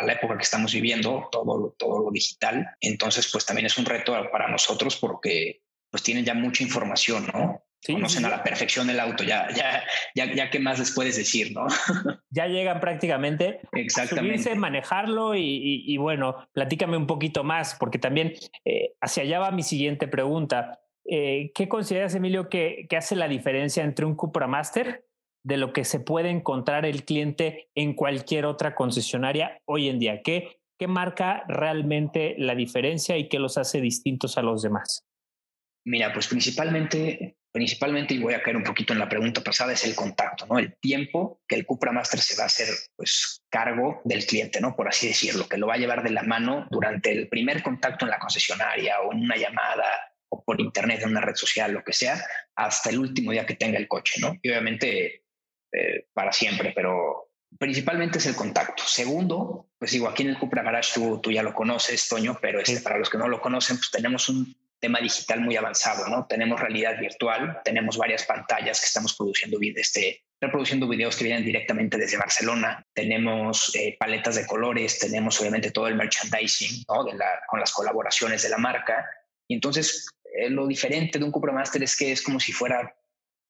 la 0.04 0.12
época 0.12 0.36
que 0.36 0.42
estamos 0.42 0.72
viviendo, 0.72 1.28
todo, 1.30 1.74
todo 1.78 2.04
lo 2.04 2.10
digital. 2.10 2.66
Entonces, 2.80 3.30
pues 3.30 3.46
también 3.46 3.66
es 3.66 3.78
un 3.78 3.86
reto 3.86 4.14
para 4.30 4.48
nosotros 4.48 4.96
porque 4.96 5.62
pues 5.90 6.02
tienen 6.02 6.24
ya 6.24 6.34
mucha 6.34 6.62
información, 6.62 7.30
¿no? 7.32 7.62
conocen 7.92 8.24
a 8.24 8.30
la 8.30 8.42
perfección 8.42 8.88
el 8.88 8.98
auto, 8.98 9.24
ya, 9.24 9.48
ya, 9.54 9.84
ya, 10.14 10.32
ya 10.32 10.50
qué 10.50 10.58
más 10.58 10.78
les 10.78 10.92
puedes 10.92 11.16
decir, 11.16 11.52
¿no? 11.52 11.66
ya 12.30 12.46
llegan 12.46 12.80
prácticamente 12.80 13.60
Exactamente. 13.72 14.30
a 14.30 14.38
subirse, 14.38 14.54
manejarlo 14.54 15.34
y, 15.34 15.96
bueno, 15.98 16.48
platícame 16.52 16.96
un 16.96 17.06
poquito 17.06 17.44
más, 17.44 17.76
porque 17.78 17.98
también 17.98 18.32
eh, 18.64 18.94
hacia 19.00 19.24
allá 19.24 19.38
va 19.38 19.50
mi 19.50 19.62
siguiente 19.62 20.08
pregunta. 20.08 20.80
Eh, 21.04 21.52
¿Qué 21.54 21.68
consideras, 21.68 22.14
Emilio, 22.14 22.48
que, 22.48 22.86
que, 22.88 22.96
hace 22.96 23.16
la 23.16 23.28
diferencia 23.28 23.84
entre 23.84 24.06
un 24.06 24.14
Cupra 24.14 24.46
Master 24.46 25.04
de 25.44 25.56
lo 25.56 25.72
que 25.72 25.84
se 25.84 26.00
puede 26.00 26.30
encontrar 26.30 26.84
el 26.84 27.04
cliente 27.04 27.70
en 27.74 27.94
cualquier 27.94 28.46
otra 28.46 28.74
concesionaria 28.74 29.60
hoy 29.66 29.88
en 29.88 29.98
día? 29.98 30.22
¿Qué, 30.22 30.60
qué 30.78 30.88
marca 30.88 31.44
realmente 31.46 32.34
la 32.38 32.54
diferencia 32.54 33.16
y 33.16 33.28
qué 33.28 33.38
los 33.38 33.58
hace 33.58 33.80
distintos 33.80 34.36
a 34.38 34.42
los 34.42 34.62
demás? 34.62 35.04
Mira, 35.86 36.12
pues 36.12 36.28
principalmente 36.28 37.36
principalmente, 37.54 38.14
y 38.14 38.18
voy 38.18 38.34
a 38.34 38.42
caer 38.42 38.56
un 38.56 38.64
poquito 38.64 38.92
en 38.92 38.98
la 38.98 39.08
pregunta 39.08 39.40
pasada, 39.40 39.72
es 39.72 39.84
el 39.84 39.94
contacto, 39.94 40.44
¿no? 40.46 40.58
El 40.58 40.74
tiempo 40.80 41.40
que 41.46 41.54
el 41.54 41.64
Cupra 41.64 41.92
Master 41.92 42.18
se 42.18 42.36
va 42.36 42.42
a 42.42 42.46
hacer, 42.46 42.66
pues, 42.96 43.44
cargo 43.48 44.02
del 44.04 44.26
cliente, 44.26 44.60
¿no? 44.60 44.74
Por 44.74 44.88
así 44.88 45.06
decirlo, 45.06 45.48
que 45.48 45.56
lo 45.56 45.68
va 45.68 45.74
a 45.74 45.78
llevar 45.78 46.02
de 46.02 46.10
la 46.10 46.24
mano 46.24 46.66
durante 46.68 47.12
el 47.12 47.28
primer 47.28 47.62
contacto 47.62 48.06
en 48.06 48.10
la 48.10 48.18
concesionaria 48.18 49.00
o 49.02 49.12
en 49.12 49.20
una 49.20 49.36
llamada 49.36 49.84
o 50.30 50.42
por 50.42 50.60
internet 50.60 51.02
en 51.02 51.10
una 51.10 51.20
red 51.20 51.36
social, 51.36 51.70
lo 51.70 51.84
que 51.84 51.92
sea, 51.92 52.20
hasta 52.56 52.90
el 52.90 52.98
último 52.98 53.30
día 53.30 53.46
que 53.46 53.54
tenga 53.54 53.78
el 53.78 53.86
coche, 53.86 54.20
¿no? 54.20 54.34
Y 54.42 54.48
obviamente 54.48 55.22
eh, 55.76 56.06
para 56.12 56.32
siempre, 56.32 56.72
pero 56.74 57.30
principalmente 57.58 58.18
es 58.18 58.26
el 58.26 58.36
contacto. 58.36 58.82
Segundo, 58.86 59.68
pues 59.78 59.92
digo, 59.92 60.08
aquí 60.08 60.22
en 60.22 60.30
el 60.30 60.38
Cupra 60.38 60.62
Garage 60.62 60.92
tú, 60.94 61.20
tú 61.20 61.32
ya 61.32 61.42
lo 61.42 61.54
conoces, 61.54 62.08
Toño, 62.08 62.38
pero 62.40 62.60
este, 62.60 62.80
para 62.80 62.98
los 62.98 63.10
que 63.10 63.18
no 63.18 63.28
lo 63.28 63.40
conocen, 63.40 63.76
pues 63.76 63.90
tenemos 63.90 64.28
un 64.28 64.54
tema 64.78 65.00
digital 65.00 65.40
muy 65.40 65.56
avanzado, 65.56 66.08
¿no? 66.08 66.26
Tenemos 66.26 66.60
realidad 66.60 66.98
virtual, 67.00 67.60
tenemos 67.64 67.96
varias 67.96 68.24
pantallas 68.24 68.80
que 68.80 68.86
estamos 68.86 69.16
produciendo, 69.16 69.58
este, 69.76 70.24
reproduciendo 70.40 70.86
videos 70.86 71.16
que 71.16 71.24
vienen 71.24 71.44
directamente 71.44 71.96
desde 71.96 72.18
Barcelona, 72.18 72.86
tenemos 72.92 73.74
eh, 73.74 73.96
paletas 73.98 74.34
de 74.34 74.46
colores, 74.46 74.98
tenemos 74.98 75.40
obviamente 75.40 75.70
todo 75.70 75.88
el 75.88 75.94
merchandising, 75.94 76.84
¿no? 76.88 77.04
De 77.04 77.14
la, 77.14 77.26
con 77.48 77.60
las 77.60 77.72
colaboraciones 77.72 78.42
de 78.42 78.50
la 78.50 78.58
marca. 78.58 79.06
Y 79.48 79.54
entonces, 79.54 80.06
eh, 80.36 80.50
lo 80.50 80.66
diferente 80.66 81.18
de 81.18 81.24
un 81.24 81.32
Cupra 81.32 81.52
Master 81.52 81.82
es 81.82 81.96
que 81.96 82.12
es 82.12 82.20
como 82.20 82.38
si 82.38 82.52
fuera 82.52 82.94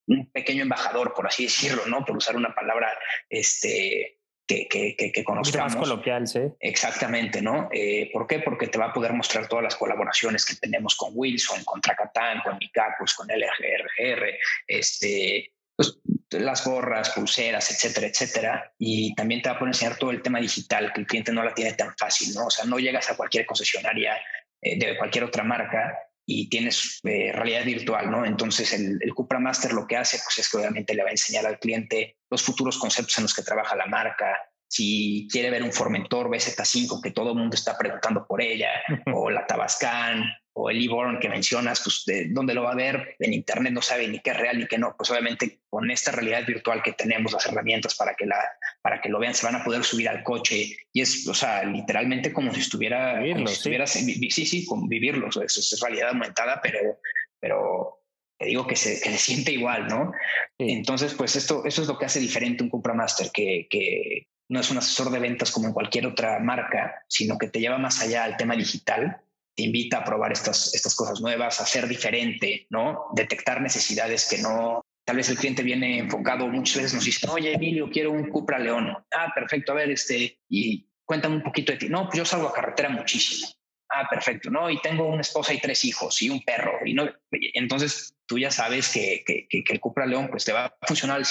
un 0.06 0.30
pequeño 0.30 0.62
embajador, 0.62 1.14
por 1.14 1.26
así 1.26 1.44
decirlo, 1.44 1.87
¿no? 1.87 2.04
Por 2.04 2.16
usar 2.16 2.37
una 2.37 2.54
palabra, 2.54 2.96
este, 3.28 4.18
que, 4.46 4.68
que, 4.68 5.12
que, 5.12 5.25
conozcamos. 5.25 5.75
Más 5.75 5.82
coloquial, 5.82 6.26
sí. 6.26 6.40
Exactamente, 6.61 7.40
¿no? 7.40 7.68
Eh, 7.73 8.11
¿Por 8.12 8.26
qué? 8.26 8.40
Porque 8.40 8.66
te 8.66 8.78
va 8.78 8.87
a 8.87 8.92
poder 8.92 9.12
mostrar 9.12 9.49
todas 9.49 9.64
las 9.64 9.76
colaboraciones 9.76 10.44
que 10.44 10.56
tenemos 10.56 10.96
con 10.96 11.12
Wilson, 11.14 11.64
con 11.64 11.80
Tracatán, 11.80 12.40
con 12.42 12.58
Micacus, 12.58 13.14
con 13.14 13.28
LRGR, 13.28 14.38
este, 14.66 15.54
pues, 15.75 15.99
las 16.30 16.64
gorras, 16.64 17.11
pulseras, 17.11 17.70
etcétera, 17.70 18.06
etcétera. 18.06 18.75
Y 18.78 19.14
también 19.14 19.40
te 19.40 19.49
va 19.49 19.56
a 19.56 19.58
poder 19.58 19.75
enseñar 19.75 19.96
todo 19.96 20.11
el 20.11 20.23
tema 20.23 20.40
digital, 20.40 20.92
que 20.92 21.00
el 21.00 21.06
cliente 21.06 21.32
no 21.32 21.42
la 21.42 21.54
tiene 21.54 21.73
tan 21.73 21.96
fácil, 21.96 22.34
¿no? 22.34 22.46
O 22.46 22.50
sea, 22.50 22.64
no 22.66 22.78
llegas 22.78 23.11
a 23.11 23.16
cualquier 23.16 23.46
concesionaria 23.46 24.16
eh, 24.61 24.78
de 24.78 24.99
cualquier 24.99 25.25
otra 25.25 25.42
marca 25.42 25.99
y 26.26 26.49
tienes 26.49 27.00
eh, 27.04 27.33
realidad 27.33 27.64
virtual, 27.64 28.11
¿no? 28.11 28.25
Entonces 28.25 28.73
el, 28.73 28.99
el, 29.00 29.14
Cupra 29.14 29.38
Master 29.38 29.73
lo 29.73 29.87
que 29.87 29.97
hace 29.97 30.19
pues 30.25 30.38
es 30.38 30.49
que 30.49 30.57
obviamente 30.57 30.95
le 30.95 31.02
va 31.02 31.09
a 31.09 31.12
enseñar 31.12 31.47
al 31.47 31.59
cliente 31.59 32.16
los 32.31 32.43
futuros 32.43 32.78
conceptos 32.78 33.19
en 33.19 33.25
los 33.25 33.35
que 33.35 33.43
trabaja 33.43 33.76
la 33.76 33.87
marca. 33.87 34.37
Si 34.75 35.28
quiere 35.31 35.50
ver 35.50 35.62
un 35.62 35.73
Formentor 35.73 36.28
BZ5 36.28 37.00
que 37.00 37.12
todo 37.12 37.31
el 37.31 37.38
mundo 37.38 37.54
está 37.54 37.78
preguntando 37.78 38.26
por 38.26 38.43
ella, 38.43 38.71
o 39.14 39.31
la 39.31 39.47
Tabascan, 39.47 40.25
o 40.52 40.69
el 40.69 40.83
e 40.83 41.21
que 41.21 41.28
mencionas, 41.28 41.81
pues 41.81 42.02
de 42.07 42.28
dónde 42.31 42.54
lo 42.54 42.64
va 42.64 42.73
a 42.73 42.75
ver, 42.75 43.14
en 43.21 43.33
internet 43.33 43.73
no 43.73 43.81
sabe 43.81 44.09
ni 44.09 44.19
qué 44.19 44.31
es 44.31 44.37
real 44.37 44.59
ni 44.59 44.66
qué 44.66 44.76
no, 44.76 44.97
pues 44.97 45.12
obviamente 45.12 45.61
con 45.69 45.88
esta 45.93 46.11
realidad 46.11 46.45
virtual 46.45 46.83
que 46.83 46.93
tenemos, 46.93 47.33
las 47.33 47.47
herramientas 47.47 47.95
para 47.95 48.16
que, 48.16 48.26
la, 48.26 48.37
para 48.83 49.00
que 49.00 49.11
lo 49.11 49.21
vean, 49.21 49.35
se 49.35 49.47
van 49.47 49.54
a 49.54 49.62
poder 49.62 49.85
subir 49.85 50.09
al 50.09 50.25
coche. 50.25 50.76
Y 50.93 51.00
es, 51.00 51.28
o 51.28 51.35
sea, 51.35 51.62
literalmente 51.62 52.33
como 52.33 52.52
si 52.52 52.61
estuviera, 52.61 53.21
vivirlo, 53.21 53.47
si 53.47 53.54
estuviera 53.54 53.87
sí. 53.87 54.28
sí, 54.28 54.45
sí, 54.45 54.66
vivirlo, 54.88 55.28
eso 55.28 55.43
es 55.45 55.81
realidad 55.81 56.09
aumentada, 56.09 56.61
pero, 56.61 56.99
pero 57.38 58.00
te 58.38 58.47
digo 58.47 58.66
que 58.66 58.75
se, 58.75 59.00
que 59.00 59.11
se 59.11 59.19
siente 59.19 59.52
igual, 59.52 59.87
¿no? 59.87 60.12
Entonces, 60.59 61.14
pues 61.14 61.37
esto, 61.37 61.64
eso 61.64 61.83
es 61.83 61.87
lo 61.87 61.97
que 61.97 62.07
hace 62.07 62.19
diferente 62.19 62.64
un 62.64 62.71
Cupra 62.71 62.95
Master, 62.95 63.31
que, 63.33 63.69
que 63.71 64.26
no 64.49 64.61
es 64.61 64.71
un 64.71 64.79
asesor 64.79 65.11
de 65.11 65.19
ventas 65.19 65.51
como 65.51 65.69
en 65.69 65.73
cualquier 65.73 66.07
otra 66.07 66.39
marca, 66.39 67.03
sino 67.09 67.39
que 67.39 67.49
te 67.49 67.61
lleva 67.61 67.79
más 67.79 68.01
allá 68.01 68.25
al 68.25 68.37
tema 68.37 68.55
digital 68.55 69.21
te 69.55 69.63
invita 69.63 69.99
a 69.99 70.05
probar 70.05 70.33
estas, 70.33 70.75
estas 70.75 70.95
cosas 70.95 71.21
nuevas, 71.21 71.61
a 71.61 71.67
ser 71.67 71.87
diferente, 71.87 72.67
¿no? 72.71 73.07
Detectar 73.15 73.61
necesidades 73.61 74.29
que 74.29 74.39
no, 74.39 74.83
tal 75.05 75.17
vez 75.17 75.29
el 75.29 75.39
cliente 75.39 75.63
viene 75.63 75.99
enfocado, 75.99 76.49
muchas 76.49 76.77
veces 76.77 76.95
nos 76.95 77.05
dice, 77.05 77.29
oye, 77.29 77.55
Emilio, 77.55 77.89
quiero 77.91 78.11
un 78.11 78.29
Cupra 78.29 78.59
León. 78.59 78.93
Ah, 79.13 79.33
perfecto, 79.35 79.73
a 79.73 79.77
ver, 79.77 79.91
este, 79.91 80.41
y 80.49 80.89
cuéntame 81.05 81.37
un 81.37 81.43
poquito 81.43 81.73
de 81.73 81.79
ti. 81.79 81.89
No, 81.89 82.07
pues 82.07 82.19
yo 82.19 82.25
salgo 82.25 82.49
a 82.49 82.53
carretera 82.53 82.89
muchísimo. 82.89 83.49
Ah, 83.88 84.09
perfecto, 84.09 84.50
¿no? 84.50 84.71
Y 84.71 84.81
tengo 84.81 85.07
una 85.07 85.21
esposa 85.21 85.53
y 85.53 85.61
tres 85.61 85.85
hijos 85.85 86.21
y 86.23 86.31
un 86.31 86.43
perro. 86.43 86.79
Y 86.85 86.95
no, 86.95 87.09
entonces 87.31 88.17
tú 88.26 88.38
ya 88.38 88.50
sabes 88.50 88.91
que, 88.93 89.23
que, 89.26 89.47
que, 89.49 89.73
el 89.73 89.81
Cupra 89.81 90.07
León 90.07 90.29
pues 90.31 90.45
te 90.45 90.53
va 90.53 90.67
a 90.67 90.87
funcionar 90.87 91.23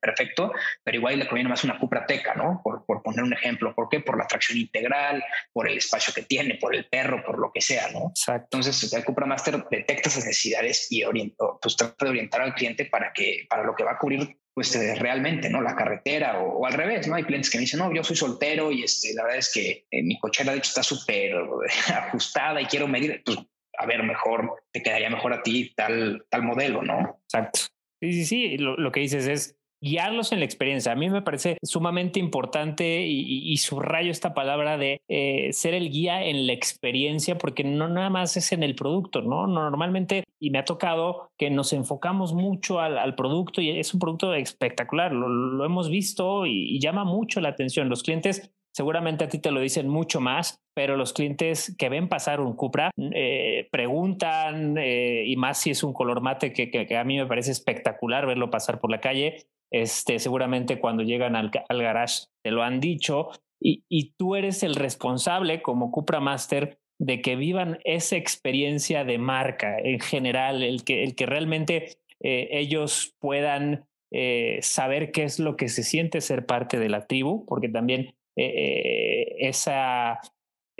perfecto, 0.00 0.52
pero 0.84 0.98
igual 0.98 1.18
le 1.18 1.26
conviene 1.26 1.48
más 1.48 1.64
una 1.64 1.78
Cupra 1.78 2.06
Teca, 2.06 2.34
¿no? 2.34 2.60
Por, 2.62 2.84
por, 2.84 3.02
poner 3.02 3.22
un 3.24 3.32
ejemplo. 3.32 3.74
¿Por 3.74 3.88
qué? 3.88 4.00
Por 4.00 4.18
la 4.18 4.26
tracción 4.26 4.58
integral, 4.58 5.24
por 5.52 5.68
el 5.68 5.78
espacio 5.78 6.12
que 6.12 6.22
tiene, 6.22 6.56
por 6.56 6.74
el 6.74 6.86
perro, 6.86 7.24
por 7.24 7.38
lo 7.38 7.50
que 7.52 7.60
sea, 7.60 7.90
¿no? 7.90 8.10
Exacto. 8.10 8.58
Entonces 8.58 8.92
el 8.92 9.04
Cupra 9.04 9.26
Master 9.26 9.64
detecta 9.70 10.08
esas 10.08 10.26
necesidades 10.26 10.86
y 10.90 11.04
orienta, 11.04 11.44
pues 11.60 11.76
trata 11.76 12.04
de 12.04 12.10
orientar 12.10 12.42
al 12.42 12.54
cliente 12.54 12.84
para 12.84 13.12
que 13.12 13.46
para 13.48 13.64
lo 13.64 13.74
que 13.74 13.84
va 13.84 13.92
a 13.92 13.98
cubrir 13.98 14.36
pues 14.54 14.74
eh, 14.76 14.94
realmente, 14.96 15.48
¿no? 15.48 15.62
La 15.62 15.74
carretera 15.74 16.40
o, 16.40 16.66
al 16.66 16.74
revés, 16.74 17.08
¿no? 17.08 17.14
Hay 17.14 17.24
clientes 17.24 17.50
que 17.50 17.58
me 17.58 17.62
dicen, 17.62 17.80
no, 17.80 17.92
yo 17.94 18.04
soy 18.04 18.16
soltero 18.16 18.70
y 18.70 18.82
este, 18.82 19.14
la 19.14 19.22
verdad 19.24 19.38
es 19.38 19.52
que 19.52 19.86
eh, 19.90 20.02
mi 20.02 20.18
cochera 20.18 20.52
de 20.52 20.58
hecho 20.58 20.68
está 20.68 20.82
súper 20.82 21.34
ajustada 21.94 22.60
y 22.60 22.66
quiero 22.66 22.86
medir, 22.86 23.22
pues 23.24 23.38
a 23.78 23.86
ver, 23.86 24.02
mejor 24.02 24.62
te 24.70 24.82
quedaría 24.82 25.10
mejor 25.10 25.32
a 25.32 25.42
ti 25.42 25.72
tal, 25.74 26.26
tal 26.28 26.42
modelo, 26.42 26.82
¿no? 26.82 27.20
Exacto. 27.24 27.60
Sí, 28.00 28.12
sí, 28.12 28.24
sí, 28.26 28.58
lo, 28.58 28.76
lo 28.76 28.92
que 28.92 29.00
dices 29.00 29.26
es, 29.26 29.56
guiarlos 29.82 30.30
en 30.32 30.38
la 30.38 30.44
experiencia. 30.44 30.92
A 30.92 30.94
mí 30.94 31.10
me 31.10 31.22
parece 31.22 31.58
sumamente 31.62 32.20
importante 32.20 33.04
y, 33.04 33.56
subrayo 33.56 34.10
esta 34.10 34.32
palabra 34.32 34.78
de 34.78 35.02
eh, 35.08 35.52
ser 35.52 35.74
el 35.74 35.90
guía 35.90 36.24
en 36.24 36.46
la 36.46 36.52
experiencia, 36.52 37.36
porque 37.36 37.64
no 37.64 37.88
nada 37.88 38.08
más 38.08 38.36
es 38.36 38.52
en 38.52 38.62
el 38.62 38.74
producto, 38.74 39.22
¿no? 39.22 39.46
Normalmente, 39.46 40.24
y 40.38 40.50
me 40.50 40.58
ha 40.58 40.64
tocado 40.64 41.30
que 41.36 41.50
nos 41.50 41.72
enfocamos 41.72 42.32
mucho 42.32 42.80
al, 42.80 43.14
producto 43.14 43.60
y 43.60 43.70
es 43.70 43.92
un 43.92 44.00
producto 44.00 44.32
espectacular, 44.34 45.12
lo, 45.12 45.64
hemos 45.64 45.90
visto 45.90 46.46
y, 46.46 46.78
llama 46.78 47.04
mucho 47.04 47.40
la 47.40 47.50
atención. 47.50 47.88
Los 47.88 48.02
clientes 48.02 48.52
seguramente 48.72 49.24
a 49.24 49.28
ti 49.28 49.38
te 49.38 49.50
lo 49.50 49.60
dicen 49.60 49.88
mucho 49.88 50.20
más, 50.20 50.60
pero 50.74 50.96
los 50.96 51.12
clientes 51.12 51.74
que 51.76 51.88
ven 51.88 52.08
pasar 52.08 52.40
un 52.40 52.54
Cupra 52.54 52.90
eh, 52.96 53.68
preguntan, 53.70 54.78
eh, 54.78 55.24
y 55.26 55.36
más 55.36 55.58
si 55.58 55.70
es 55.70 55.82
un 55.82 55.92
color 55.92 56.22
mate 56.22 56.52
que, 56.52 56.70
que, 56.70 56.96
a 56.96 57.04
mí 57.04 57.18
me 57.18 57.26
parece 57.26 57.50
espectacular 57.50 58.26
verlo 58.26 58.50
pasar 58.50 58.80
por 58.80 58.90
la 58.90 59.00
calle, 59.00 59.46
este, 59.72 60.18
seguramente 60.18 60.78
cuando 60.78 61.02
llegan 61.02 61.34
al, 61.34 61.50
garage 61.50 62.26
te 62.44 62.50
lo 62.50 62.62
han 62.62 62.78
dicho 62.78 63.30
y, 63.60 63.84
y, 63.88 64.12
tú 64.18 64.36
eres 64.36 64.62
el 64.62 64.74
responsable 64.74 65.62
como 65.62 65.90
Cupra 65.90 66.20
Master 66.20 66.78
de 66.98 67.20
que 67.20 67.34
vivan 67.34 67.78
esa 67.84 68.16
experiencia 68.16 69.04
de 69.04 69.18
marca 69.18 69.76
en 69.78 69.98
general, 69.98 70.62
el 70.62 70.84
que, 70.84 71.02
el 71.02 71.16
que 71.16 71.26
realmente 71.26 71.96
eh, 72.20 72.48
ellos 72.52 73.16
puedan 73.18 73.86
eh, 74.12 74.58
saber 74.62 75.10
qué 75.10 75.24
es 75.24 75.38
lo 75.38 75.56
que 75.56 75.68
se 75.68 75.82
siente 75.82 76.20
ser 76.20 76.46
parte 76.46 76.78
de 76.78 76.88
la 76.88 77.06
tribu, 77.06 77.44
porque 77.46 77.68
también 77.68 78.14
eh, 78.36 79.34
esa 79.38 80.20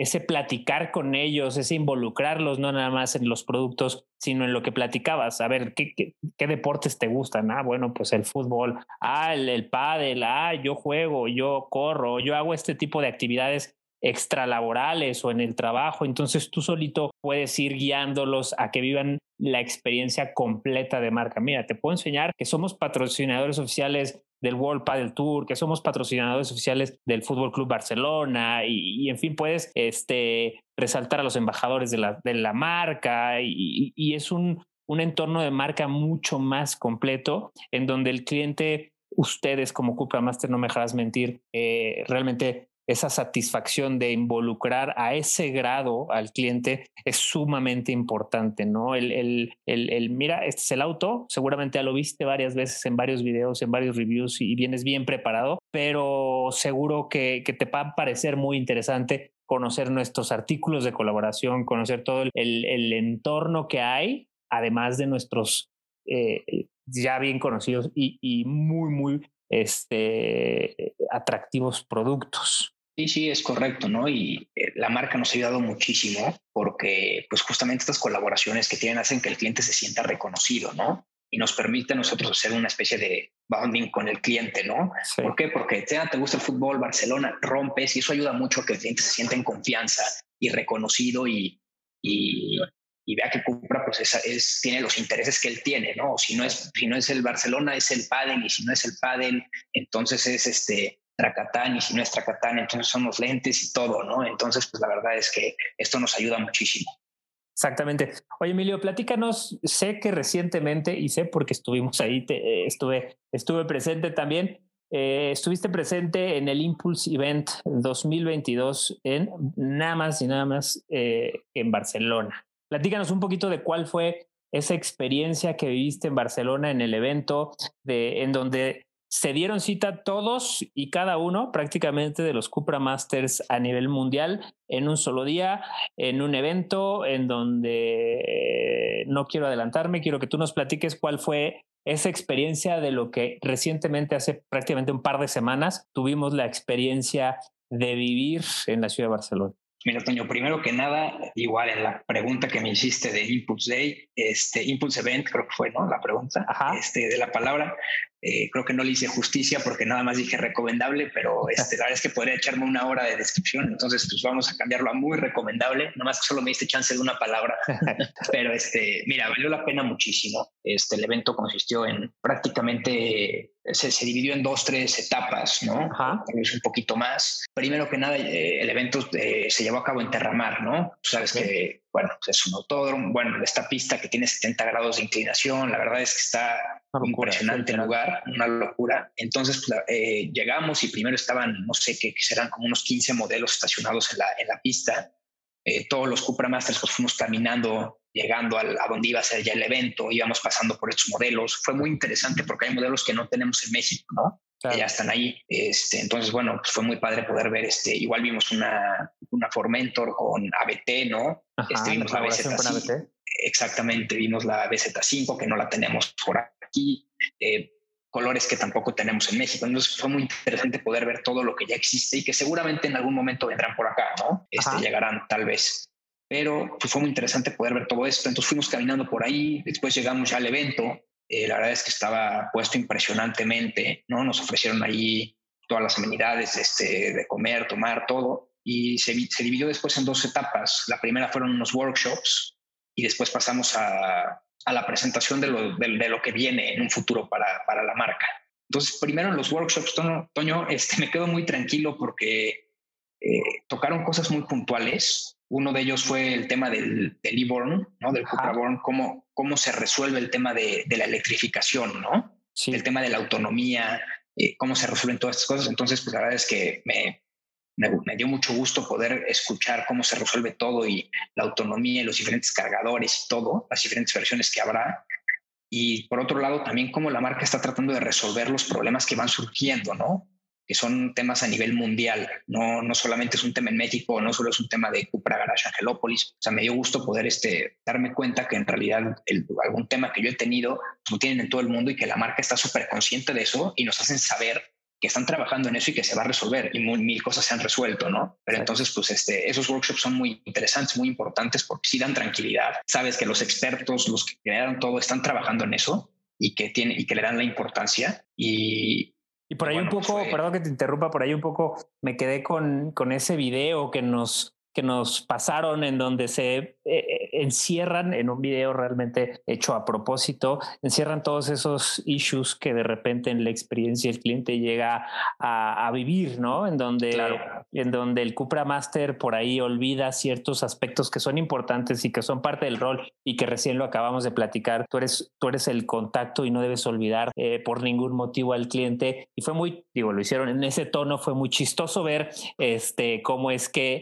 ese 0.03 0.19
platicar 0.19 0.91
con 0.91 1.15
ellos, 1.15 1.57
ese 1.57 1.75
involucrarlos, 1.75 2.59
no 2.59 2.71
nada 2.71 2.89
más 2.89 3.15
en 3.15 3.27
los 3.27 3.43
productos, 3.43 4.05
sino 4.19 4.45
en 4.45 4.53
lo 4.53 4.61
que 4.61 4.71
platicabas. 4.71 5.41
A 5.41 5.47
ver, 5.47 5.73
¿qué, 5.73 5.93
qué, 5.95 6.47
deportes 6.47 6.99
te 6.99 7.07
gustan? 7.07 7.51
Ah, 7.51 7.63
bueno, 7.63 7.93
pues 7.93 8.13
el 8.13 8.25
fútbol, 8.25 8.79
ah, 9.01 9.33
el, 9.33 9.49
el 9.49 9.69
pádel, 9.69 10.23
ah, 10.23 10.53
yo 10.53 10.75
juego, 10.75 11.27
yo 11.27 11.67
corro, 11.69 12.19
yo 12.19 12.35
hago 12.35 12.53
este 12.53 12.75
tipo 12.75 13.01
de 13.01 13.07
actividades 13.07 13.75
extralaborales 14.01 15.23
o 15.23 15.31
en 15.31 15.39
el 15.39 15.55
trabajo. 15.55 16.05
Entonces 16.05 16.51
tú 16.51 16.61
solito 16.61 17.11
puedes 17.21 17.57
ir 17.57 17.73
guiándolos 17.75 18.53
a 18.57 18.69
que 18.69 18.81
vivan 18.81 19.17
la 19.39 19.61
experiencia 19.61 20.33
completa 20.33 20.99
de 20.99 21.11
marca. 21.11 21.39
Mira, 21.39 21.65
te 21.65 21.75
puedo 21.75 21.93
enseñar 21.93 22.31
que 22.37 22.45
somos 22.45 22.73
patrocinadores 22.75 23.59
oficiales 23.59 24.21
del 24.43 24.55
World 24.55 24.83
Padel 24.83 25.13
Tour, 25.13 25.45
que 25.45 25.55
somos 25.55 25.81
patrocinadores 25.81 26.51
oficiales 26.51 26.99
del 27.07 27.23
Fútbol 27.23 27.51
Club 27.51 27.69
Barcelona 27.69 28.65
y, 28.67 29.09
en 29.09 29.17
fin, 29.17 29.35
puedes 29.35 29.71
este, 29.73 30.59
resaltar 30.77 31.21
a 31.21 31.23
los 31.23 31.35
embajadores 31.35 31.89
de 31.91 31.97
la, 31.97 32.19
de 32.23 32.33
la 32.33 32.53
marca 32.53 33.41
y, 33.41 33.93
y 33.95 34.13
es 34.13 34.31
un, 34.31 34.61
un 34.87 34.99
entorno 34.99 35.41
de 35.41 35.51
marca 35.51 35.87
mucho 35.87 36.39
más 36.39 36.75
completo 36.75 37.51
en 37.71 37.87
donde 37.87 38.09
el 38.09 38.25
cliente, 38.25 38.91
ustedes 39.15 39.71
como 39.73 39.95
Cupra 39.95 40.21
Master, 40.21 40.49
no 40.49 40.57
me 40.57 40.67
dejarás 40.67 40.93
mentir, 40.93 41.41
eh, 41.53 42.03
realmente 42.07 42.67
esa 42.87 43.09
satisfacción 43.09 43.99
de 43.99 44.11
involucrar 44.11 44.93
a 44.97 45.15
ese 45.15 45.49
grado 45.49 46.11
al 46.11 46.31
cliente 46.31 46.85
es 47.05 47.17
sumamente 47.17 47.91
importante, 47.91 48.65
¿no? 48.65 48.95
El, 48.95 49.11
el, 49.11 49.55
el, 49.65 50.09
mira, 50.09 50.45
este 50.45 50.61
es 50.61 50.71
el 50.71 50.81
auto, 50.81 51.25
seguramente 51.29 51.79
ya 51.79 51.83
lo 51.83 51.93
viste 51.93 52.25
varias 52.25 52.55
veces 52.55 52.85
en 52.85 52.95
varios 52.95 53.23
videos, 53.23 53.61
en 53.61 53.71
varios 53.71 53.95
reviews 53.95 54.41
y 54.41 54.55
vienes 54.55 54.83
bien 54.83 55.05
preparado, 55.05 55.59
pero 55.71 56.49
seguro 56.51 57.07
que, 57.09 57.43
que 57.45 57.53
te 57.53 57.65
va 57.65 57.79
a 57.81 57.95
parecer 57.95 58.37
muy 58.37 58.57
interesante 58.57 59.31
conocer 59.45 59.91
nuestros 59.91 60.31
artículos 60.31 60.83
de 60.83 60.93
colaboración, 60.93 61.65
conocer 61.65 62.03
todo 62.03 62.23
el, 62.23 62.31
el 62.33 62.93
entorno 62.93 63.67
que 63.67 63.81
hay, 63.81 64.27
además 64.49 64.97
de 64.97 65.07
nuestros 65.07 65.69
eh, 66.05 66.67
ya 66.85 67.19
bien 67.19 67.39
conocidos 67.39 67.91
y, 67.95 68.17
y 68.21 68.45
muy, 68.45 68.91
muy 68.91 69.21
este, 69.61 70.95
atractivos 71.11 71.85
productos. 71.85 72.73
Sí, 72.95 73.07
sí, 73.07 73.29
es 73.29 73.41
correcto, 73.41 73.89
¿no? 73.89 74.07
Y 74.07 74.49
eh, 74.55 74.71
la 74.75 74.89
marca 74.89 75.17
nos 75.17 75.31
ha 75.31 75.35
ayudado 75.35 75.59
muchísimo 75.59 76.37
porque, 76.53 77.25
pues, 77.29 77.41
justamente 77.41 77.81
estas 77.81 77.97
colaboraciones 77.97 78.69
que 78.69 78.77
tienen 78.77 78.99
hacen 78.99 79.19
que 79.19 79.29
el 79.29 79.37
cliente 79.37 79.63
se 79.63 79.73
sienta 79.73 80.03
reconocido, 80.03 80.73
¿no? 80.73 81.07
y 81.33 81.37
nos 81.37 81.53
permite 81.53 81.93
a 81.93 81.95
nosotros 81.95 82.29
hacer 82.29 82.51
una 82.51 82.67
especie 82.67 82.95
de 82.99 83.33
bonding 83.49 83.89
con 83.89 84.07
el 84.07 84.21
cliente, 84.21 84.63
¿no? 84.65 84.91
¿Por 85.17 85.35
qué? 85.35 85.47
Porque 85.47 85.81
te, 85.81 85.99
te 86.11 86.17
gusta 86.19 86.37
el 86.37 86.43
fútbol, 86.43 86.77
Barcelona, 86.77 87.35
rompes 87.41 87.95
y 87.95 87.99
eso 87.99 88.13
ayuda 88.13 88.33
mucho 88.33 88.61
a 88.61 88.65
que 88.67 88.73
el 88.73 88.79
cliente 88.79 89.01
se 89.01 89.09
sienta 89.09 89.33
en 89.33 89.43
confianza 89.43 90.03
y 90.39 90.49
reconocido 90.49 91.25
y, 91.25 91.59
y, 92.03 92.59
y 93.05 93.15
vea 93.15 93.29
que 93.29 93.43
Cupra 93.43 93.83
pues 93.85 93.99
es, 93.99 94.59
tiene 94.61 94.81
los 94.81 94.97
intereses 94.97 95.41
que 95.41 95.49
él 95.49 95.61
tiene, 95.63 95.93
¿no? 95.95 96.17
Si 96.17 96.35
no 96.35 96.43
es, 96.43 96.71
si 96.73 96.87
no 96.87 96.95
es 96.95 97.09
el 97.09 97.21
Barcelona, 97.21 97.75
es 97.75 97.91
el 97.91 98.07
pádel, 98.07 98.45
y 98.45 98.49
si 98.49 98.63
no 98.65 98.73
es 98.73 98.85
el 98.85 98.93
pádel, 99.01 99.43
entonces 99.73 100.25
es 100.27 100.47
este 100.47 100.99
Tracatán, 101.15 101.77
y 101.77 101.81
si 101.81 101.95
no 101.95 102.01
es 102.01 102.11
Tracatán, 102.11 102.59
entonces 102.59 102.87
son 102.87 103.03
los 103.03 103.19
lentes 103.19 103.63
y 103.63 103.73
todo, 103.73 104.03
¿no? 104.03 104.25
Entonces, 104.25 104.67
pues 104.71 104.81
la 104.81 104.87
verdad 104.87 105.17
es 105.17 105.31
que 105.31 105.55
esto 105.77 105.99
nos 105.99 106.17
ayuda 106.17 106.39
muchísimo. 106.39 106.91
Exactamente. 107.55 108.11
Oye, 108.39 108.51
Emilio, 108.51 108.81
platícanos, 108.81 109.59
sé 109.63 109.99
que 109.99 110.11
recientemente, 110.11 110.97
y 110.97 111.09
sé 111.09 111.25
porque 111.25 111.53
estuvimos 111.53 112.01
ahí, 112.01 112.25
te, 112.25 112.65
estuve, 112.65 113.17
estuve 113.31 113.65
presente 113.65 114.09
también, 114.09 114.59
eh, 114.91 115.31
estuviste 115.31 115.69
presente 115.69 116.37
en 116.37 116.47
el 116.47 116.61
Impulse 116.61 117.13
Event 117.13 117.49
2022 117.65 119.01
en 119.03 119.29
nada 119.55 119.95
más 119.95 120.21
y 120.21 120.27
nada 120.27 120.45
más 120.45 120.83
eh, 120.89 121.33
en 121.53 121.71
Barcelona. 121.71 122.45
Platícanos 122.73 123.11
un 123.11 123.19
poquito 123.19 123.51
de 123.51 123.61
cuál 123.61 123.85
fue 123.85 124.25
esa 124.51 124.73
experiencia 124.73 125.55
que 125.57 125.67
viviste 125.67 126.07
en 126.07 126.15
Barcelona 126.15 126.71
en 126.71 126.81
el 126.81 126.95
evento, 126.95 127.51
de, 127.83 128.23
en 128.23 128.31
donde 128.31 128.87
se 129.11 129.31
dieron 129.31 129.59
cita 129.59 130.03
todos 130.03 130.65
y 130.73 130.89
cada 130.89 131.17
uno 131.17 131.51
prácticamente 131.51 132.23
de 132.23 132.33
los 132.33 132.49
Cupra 132.49 132.79
Masters 132.79 133.43
a 133.47 133.59
nivel 133.59 133.89
mundial 133.89 134.55
en 134.67 134.89
un 134.89 134.97
solo 134.97 135.23
día, 135.23 135.61
en 135.97 136.23
un 136.23 136.33
evento 136.33 137.05
en 137.05 137.27
donde 137.27 139.05
no 139.05 139.25
quiero 139.25 139.45
adelantarme, 139.45 140.01
quiero 140.01 140.17
que 140.17 140.25
tú 140.25 140.39
nos 140.39 140.53
platiques 140.53 140.99
cuál 140.99 141.19
fue 141.19 141.65
esa 141.85 142.09
experiencia 142.09 142.79
de 142.79 142.89
lo 142.89 143.11
que 143.11 143.37
recientemente, 143.43 144.15
hace 144.15 144.43
prácticamente 144.49 144.91
un 144.91 145.03
par 145.03 145.19
de 145.19 145.27
semanas, 145.27 145.87
tuvimos 145.93 146.33
la 146.33 146.47
experiencia 146.47 147.37
de 147.69 147.93
vivir 147.93 148.41
en 148.65 148.81
la 148.81 148.89
ciudad 148.89 149.09
de 149.09 149.11
Barcelona. 149.11 149.53
Mira, 149.85 150.01
Toño, 150.03 150.27
primero 150.27 150.61
que 150.61 150.71
nada, 150.71 151.13
igual 151.35 151.69
en 151.69 151.83
la 151.83 152.03
pregunta 152.07 152.47
que 152.47 152.61
me 152.61 152.69
hiciste 152.69 153.11
de 153.11 153.23
Impulse 153.23 153.73
Day, 153.73 154.09
este 154.15 154.63
Impulse 154.63 155.01
Event, 155.01 155.27
creo 155.29 155.45
que 155.45 155.55
fue, 155.55 155.71
¿no? 155.71 155.89
La 155.89 155.99
pregunta 155.99 156.45
Este, 156.77 157.09
de 157.09 157.17
la 157.17 157.31
palabra. 157.31 157.75
Eh, 158.25 158.49
creo 158.51 158.63
que 158.63 158.73
no 158.73 158.83
le 158.83 158.91
hice 158.91 159.07
justicia 159.07 159.59
porque 159.63 159.85
nada 159.85 160.01
más 160.01 160.17
dije 160.17 160.37
recomendable, 160.37 161.11
pero 161.13 161.43
este, 161.49 161.77
la 161.77 161.85
verdad 161.85 161.97
es 161.97 162.01
que 162.01 162.09
podría 162.09 162.35
echarme 162.35 162.65
una 162.65 162.87
hora 162.87 163.05
de 163.05 163.17
descripción. 163.17 163.65
Entonces, 163.65 164.07
pues 164.09 164.21
vamos 164.23 164.49
a 164.49 164.55
cambiarlo 164.55 164.89
a 164.89 164.93
muy 164.93 165.17
recomendable. 165.17 165.91
Nada 165.95 166.05
más 166.05 166.21
que 166.21 166.27
solo 166.27 166.41
me 166.41 166.51
diste 166.51 166.67
chance 166.67 166.93
de 166.93 166.99
una 166.99 167.17
palabra. 167.19 167.55
pero 168.31 168.53
este, 168.53 169.03
mira, 169.07 169.29
valió 169.29 169.49
la 169.49 169.65
pena 169.65 169.83
muchísimo. 169.83 170.53
Este, 170.63 170.95
el 170.95 171.03
evento 171.03 171.35
consistió 171.35 171.85
en 171.85 172.13
prácticamente 172.21 173.53
se, 173.71 173.91
se, 173.91 174.05
dividió 174.05 174.33
en 174.33 174.43
dos, 174.43 174.65
tres 174.65 174.99
etapas, 174.99 175.63
¿no? 175.63 175.89
Tal 175.97 176.35
vez 176.35 176.53
un 176.53 176.59
poquito 176.61 176.95
más. 176.95 177.45
Primero 177.53 177.89
que 177.89 177.97
nada, 177.97 178.17
eh, 178.17 178.61
el 178.61 178.69
evento 178.69 178.99
eh, 179.13 179.47
se 179.49 179.63
llevó 179.63 179.77
a 179.77 179.83
cabo 179.83 180.01
en 180.01 180.11
Terramar, 180.11 180.63
¿no? 180.63 180.91
Tú 181.01 181.09
sabes 181.11 181.33
que, 181.33 181.82
bueno, 181.93 182.09
pues 182.19 182.37
es 182.37 182.47
un 182.47 182.55
autódromo, 182.55 183.13
bueno, 183.13 183.41
esta 183.43 183.69
pista 183.69 184.01
que 184.01 184.09
tiene 184.09 184.27
70 184.27 184.65
grados 184.65 184.97
de 184.97 185.03
inclinación, 185.03 185.71
la 185.71 185.77
verdad 185.77 186.01
es 186.01 186.13
que 186.13 186.19
está 186.19 186.81
impresionante 187.03 187.71
el 187.71 187.77
lugar, 187.77 188.23
una 188.25 188.47
locura. 188.47 189.11
Entonces, 189.15 189.63
pues, 189.65 189.79
eh, 189.87 190.31
llegamos 190.33 190.83
y 190.83 190.87
primero 190.87 191.15
estaban, 191.15 191.65
no 191.65 191.73
sé 191.73 191.97
qué, 191.99 192.13
serán 192.17 192.49
como 192.49 192.65
unos 192.65 192.83
15 192.83 193.13
modelos 193.13 193.53
estacionados 193.53 194.11
en 194.11 194.19
la, 194.19 194.25
en 194.39 194.47
la 194.47 194.59
pista. 194.59 195.13
todos 195.89 196.09
los 196.09 196.21
Cupra 196.21 196.49
Masters 196.49 196.79
pues 196.79 196.91
fuimos 196.91 197.15
caminando 197.15 198.01
llegando 198.13 198.57
a, 198.57 198.63
donde 198.87 199.07
iba 199.07 199.19
a 199.19 199.23
ser 199.23 199.43
ya 199.43 199.53
el 199.53 199.63
evento, 199.63 200.11
íbamos 200.11 200.39
pasando 200.39 200.77
por 200.77 200.89
estos 200.89 201.09
modelos. 201.09 201.59
Fue 201.63 201.73
muy 201.73 201.89
interesante 201.89 202.43
porque 202.43 202.67
hay 202.67 202.75
modelos 202.75 203.03
que 203.03 203.13
no 203.13 203.27
tenemos 203.27 203.65
en 203.65 203.71
México, 203.71 204.05
¿no? 204.15 204.42
Que 204.69 204.77
ya 204.77 204.85
están 204.85 205.09
ahí. 205.09 205.37
Este, 205.47 205.99
entonces, 205.99 206.31
bueno, 206.31 206.57
pues 206.57 206.71
fue 206.71 206.83
muy 206.83 206.97
padre 206.97 207.23
poder 207.23 207.49
ver, 207.49 207.65
este, 207.65 207.95
igual 207.95 208.21
vimos 208.21 208.51
una, 208.51 209.11
una 209.31 209.49
Formentor 209.51 210.15
con 210.15 210.49
ABT, 210.61 211.09
¿no? 211.09 211.43
este, 211.69 211.91
vimos 211.91 212.11
la 212.11 212.21
BZ5. 212.21 213.09
Exactamente, 213.25 214.15
vimos 214.15 214.45
la 214.45 214.69
BZ5 214.69 215.37
que 215.37 215.47
no 215.47 215.55
la 215.55 215.69
tenemos 215.69 216.15
por 216.25 216.37
aquí. 216.37 217.09
Eh, 217.39 217.71
colores 218.09 218.45
que 218.45 218.57
tampoco 218.57 218.93
tenemos 218.93 219.31
en 219.33 219.39
México. 219.39 219.65
Entonces 219.65 219.97
fue 219.97 220.07
muy 220.07 220.21
interesante 220.21 220.79
poder 220.79 221.05
ver 221.05 221.23
todo 221.23 221.43
lo 221.43 221.55
que 221.55 221.65
ya 221.65 221.75
existe 221.75 222.17
y 222.17 222.23
que 222.23 222.31
seguramente 222.31 222.87
en 222.87 222.95
algún 222.95 223.15
momento 223.15 223.47
vendrán 223.47 223.75
por 223.75 223.87
acá, 223.87 224.09
¿no? 224.19 224.47
Este, 224.51 224.77
llegarán 224.79 225.27
tal 225.27 225.45
vez 225.45 225.89
pero 226.33 226.77
pues, 226.79 226.91
fue 226.91 227.01
muy 227.01 227.09
interesante 227.09 227.51
poder 227.51 227.75
ver 227.75 227.87
todo 227.87 228.07
esto. 228.07 228.27
Entonces 228.27 228.49
fuimos 228.49 228.67
caminando 228.67 229.07
por 229.07 229.23
ahí, 229.23 229.61
después 229.65 229.93
llegamos 229.93 230.31
ya 230.31 230.37
al 230.37 230.47
evento, 230.47 230.99
eh, 231.35 231.47
la 231.47 231.55
verdad 231.55 231.71
es 231.71 231.83
que 231.83 231.89
estaba 231.89 232.49
puesto 232.51 232.77
impresionantemente, 232.77 234.05
¿no? 234.07 234.23
Nos 234.23 234.39
ofrecieron 234.39 234.83
ahí 234.83 235.37
todas 235.67 235.83
las 235.83 235.97
amenidades 235.97 236.55
este, 236.57 237.13
de 237.13 237.27
comer, 237.27 237.67
tomar, 237.67 238.05
todo, 238.07 238.51
y 238.63 238.97
se, 238.97 239.13
se 239.29 239.43
dividió 239.43 239.67
después 239.67 239.97
en 239.97 240.05
dos 240.05 240.23
etapas. 240.25 240.83
La 240.87 240.99
primera 240.99 241.29
fueron 241.29 241.51
unos 241.51 241.73
workshops 241.73 242.57
y 242.95 243.03
después 243.03 243.31
pasamos 243.31 243.75
a, 243.75 244.41
a 244.65 244.73
la 244.73 244.85
presentación 244.85 245.41
de 245.41 245.47
lo, 245.47 245.75
de, 245.75 246.09
lo, 246.09 246.21
que 246.21 246.31
viene 246.31 246.73
en 246.73 246.81
un 246.81 246.89
futuro 246.89 247.27
para, 247.27 247.63
para 247.65 247.83
la 247.83 247.95
marca. 247.95 248.27
Entonces, 248.69 248.97
primero 248.99 249.29
en 249.29 249.37
los 249.37 249.51
workshops, 249.51 249.93
Toño 250.33 250.67
este, 250.69 250.97
me 250.99 251.11
quedo 251.11 251.27
muy 251.27 251.45
tranquilo 251.45 251.97
porque 251.97 252.69
eh, 253.21 253.41
tocaron 253.67 254.03
cosas 254.03 254.31
muy 254.31 254.43
puntuales 254.43 255.32
uno 255.49 255.71
de 255.71 255.81
ellos 255.81 256.03
fue 256.03 256.33
el 256.33 256.47
tema 256.47 256.69
del, 256.69 257.19
del 257.21 257.43
e-born, 257.43 257.87
¿no? 257.99 258.11
Del 258.11 258.25
Cupra-born, 258.25 258.79
cómo, 258.81 259.27
cómo 259.33 259.57
se 259.57 259.71
resuelve 259.71 260.19
el 260.19 260.29
tema 260.29 260.53
de, 260.53 260.83
de 260.87 260.97
la 260.97 261.05
electrificación, 261.05 262.01
¿no? 262.01 262.39
Sí. 262.53 262.73
El 262.73 262.83
tema 262.83 263.01
de 263.01 263.09
la 263.09 263.17
autonomía, 263.17 264.01
eh, 264.35 264.55
cómo 264.57 264.75
se 264.75 264.87
resuelven 264.87 265.19
todas 265.19 265.37
estas 265.37 265.47
cosas. 265.47 265.69
Entonces, 265.69 266.01
pues 266.01 266.13
la 266.13 266.21
verdad 266.21 266.35
es 266.35 266.47
que 266.47 266.81
me, 266.85 267.23
me, 267.75 268.15
dio 268.15 268.27
mucho 268.27 268.53
gusto 268.53 268.87
poder 268.87 269.25
escuchar 269.27 269.85
cómo 269.87 270.03
se 270.03 270.15
resuelve 270.15 270.51
todo 270.51 270.87
y 270.87 271.09
la 271.35 271.43
autonomía 271.43 272.01
y 272.01 272.05
los 272.05 272.17
diferentes 272.17 272.51
cargadores 272.51 273.23
y 273.25 273.27
todo, 273.27 273.67
las 273.69 273.81
diferentes 273.81 274.13
versiones 274.13 274.51
que 274.51 274.61
habrá. 274.61 275.05
Y 275.69 276.07
por 276.07 276.19
otro 276.19 276.39
lado, 276.39 276.63
también 276.63 276.91
cómo 276.91 277.09
la 277.09 277.21
marca 277.21 277.43
está 277.43 277.61
tratando 277.61 277.93
de 277.93 277.99
resolver 277.99 278.49
los 278.49 278.63
problemas 278.63 279.05
que 279.05 279.15
van 279.15 279.29
surgiendo, 279.29 279.93
¿no? 279.93 280.27
Que 280.65 280.75
son 280.75 281.13
temas 281.13 281.43
a 281.43 281.47
nivel 281.47 281.73
mundial, 281.73 282.29
no, 282.47 282.81
no 282.81 282.95
solamente 282.95 283.37
es 283.37 283.43
un 283.43 283.53
tema 283.53 283.69
en 283.69 283.77
México, 283.77 284.21
no 284.21 284.33
solo 284.33 284.49
es 284.49 284.59
un 284.59 284.69
tema 284.69 284.89
de 284.91 285.07
Cupra 285.09 285.37
Garage 285.37 285.67
Angelópolis, 285.67 286.33
o 286.33 286.41
sea, 286.41 286.51
me 286.51 286.61
dio 286.61 286.73
gusto 286.73 287.05
poder 287.05 287.27
este, 287.27 287.79
darme 287.85 288.13
cuenta 288.13 288.47
que 288.47 288.55
en 288.55 288.65
realidad 288.65 289.15
el, 289.25 289.45
algún 289.63 289.87
tema 289.87 290.13
que 290.13 290.21
yo 290.21 290.29
he 290.29 290.35
tenido 290.35 290.77
pues, 290.77 291.11
lo 291.11 291.19
tienen 291.19 291.41
en 291.41 291.49
todo 291.49 291.61
el 291.61 291.69
mundo 291.69 291.91
y 291.91 291.95
que 291.95 292.07
la 292.07 292.15
marca 292.15 292.41
está 292.41 292.57
súper 292.57 292.87
consciente 292.89 293.33
de 293.33 293.41
eso 293.41 293.73
y 293.75 293.83
nos 293.83 293.99
hacen 293.99 294.19
saber 294.19 294.61
que 295.03 295.07
están 295.07 295.25
trabajando 295.25 295.67
en 295.67 295.75
eso 295.75 295.91
y 295.91 295.93
que 295.93 296.03
se 296.05 296.15
va 296.15 296.21
a 296.21 296.27
resolver 296.27 296.71
y 296.73 296.79
mil 296.79 297.21
cosas 297.21 297.43
se 297.43 297.53
han 297.53 297.59
resuelto, 297.59 298.09
¿no? 298.09 298.39
Pero 298.45 298.59
entonces, 298.59 298.89
pues 298.91 299.11
este, 299.11 299.49
esos 299.49 299.69
workshops 299.69 299.99
son 299.99 300.13
muy 300.13 300.41
interesantes, 300.45 300.95
muy 300.95 301.09
importantes 301.09 301.65
porque 301.65 301.89
sí 301.89 301.99
dan 301.99 302.13
tranquilidad. 302.13 302.75
Sabes 302.87 303.17
que 303.17 303.25
los 303.25 303.41
expertos, 303.41 304.07
los 304.07 304.25
que 304.25 304.35
crearon 304.41 304.79
todo, 304.79 304.99
están 304.99 305.21
trabajando 305.21 305.65
en 305.65 305.73
eso 305.73 306.09
y 306.39 306.55
que, 306.55 306.69
tiene, 306.69 306.93
y 306.97 307.05
que 307.05 307.15
le 307.15 307.21
dan 307.21 307.35
la 307.35 307.43
importancia 307.43 308.25
y, 308.37 309.12
y 309.53 309.55
por 309.55 309.69
ahí 309.69 309.77
un 309.77 309.87
poco, 309.87 310.19
perdón 310.31 310.51
que 310.51 310.61
te 310.61 310.69
interrumpa, 310.69 311.11
por 311.11 311.21
ahí 311.21 311.31
un 311.31 311.39
poco 311.39 311.77
me 312.01 312.17
quedé 312.17 312.41
con, 312.41 312.91
con 312.91 313.11
ese 313.11 313.35
video 313.35 313.91
que 313.91 314.01
nos, 314.01 314.52
que 314.73 314.83
nos 314.83 315.21
pasaron 315.21 315.83
en 315.83 315.97
donde 315.97 316.27
se 316.27 316.57
eh, 316.57 316.77
eh, 316.85 317.29
encierran 317.31 318.13
en 318.13 318.29
un 318.29 318.41
video 318.41 318.73
realmente 318.73 319.41
hecho 319.47 319.73
a 319.73 319.85
propósito, 319.85 320.59
encierran 320.81 321.23
todos 321.23 321.49
esos 321.49 322.01
issues 322.05 322.55
que 322.55 322.73
de 322.73 322.83
repente 322.83 323.29
en 323.29 323.43
la 323.43 323.49
experiencia 323.49 324.09
el 324.09 324.19
cliente 324.19 324.59
llega 324.59 325.07
a, 325.39 325.89
vivir, 325.93 326.39
¿no? 326.39 326.65
En 326.65 326.77
donde, 326.77 327.15
en 327.71 327.91
donde 327.91 328.23
el 328.23 328.33
Cupra 328.33 328.65
Master 328.65 329.17
por 329.17 329.35
ahí 329.35 329.61
olvida 329.61 330.11
ciertos 330.11 330.63
aspectos 330.63 331.11
que 331.11 331.19
son 331.19 331.37
importantes 331.37 332.03
y 332.03 332.11
que 332.11 332.23
son 332.23 332.41
parte 332.41 332.65
del 332.65 332.79
rol 332.79 333.11
y 333.23 333.35
que 333.35 333.45
recién 333.45 333.77
lo 333.77 333.85
acabamos 333.85 334.23
de 334.23 334.31
platicar. 334.31 334.87
Tú 334.89 334.97
eres, 334.97 335.31
tú 335.39 335.49
eres 335.49 335.67
el 335.67 335.85
contacto 335.85 336.45
y 336.45 336.51
no 336.51 336.61
debes 336.61 336.87
olvidar 336.87 337.31
eh, 337.35 337.61
por 337.63 337.83
ningún 337.83 338.13
motivo 338.13 338.53
al 338.53 338.67
cliente. 338.67 339.29
Y 339.35 339.43
fue 339.43 339.53
muy, 339.53 339.85
digo, 339.93 340.13
lo 340.13 340.21
hicieron 340.21 340.49
en 340.49 340.63
ese 340.63 340.85
tono, 340.85 341.19
fue 341.19 341.35
muy 341.35 341.49
chistoso 341.49 342.03
ver 342.03 342.31
este, 342.57 343.21
cómo 343.21 343.51
es 343.51 343.69
que, 343.69 344.01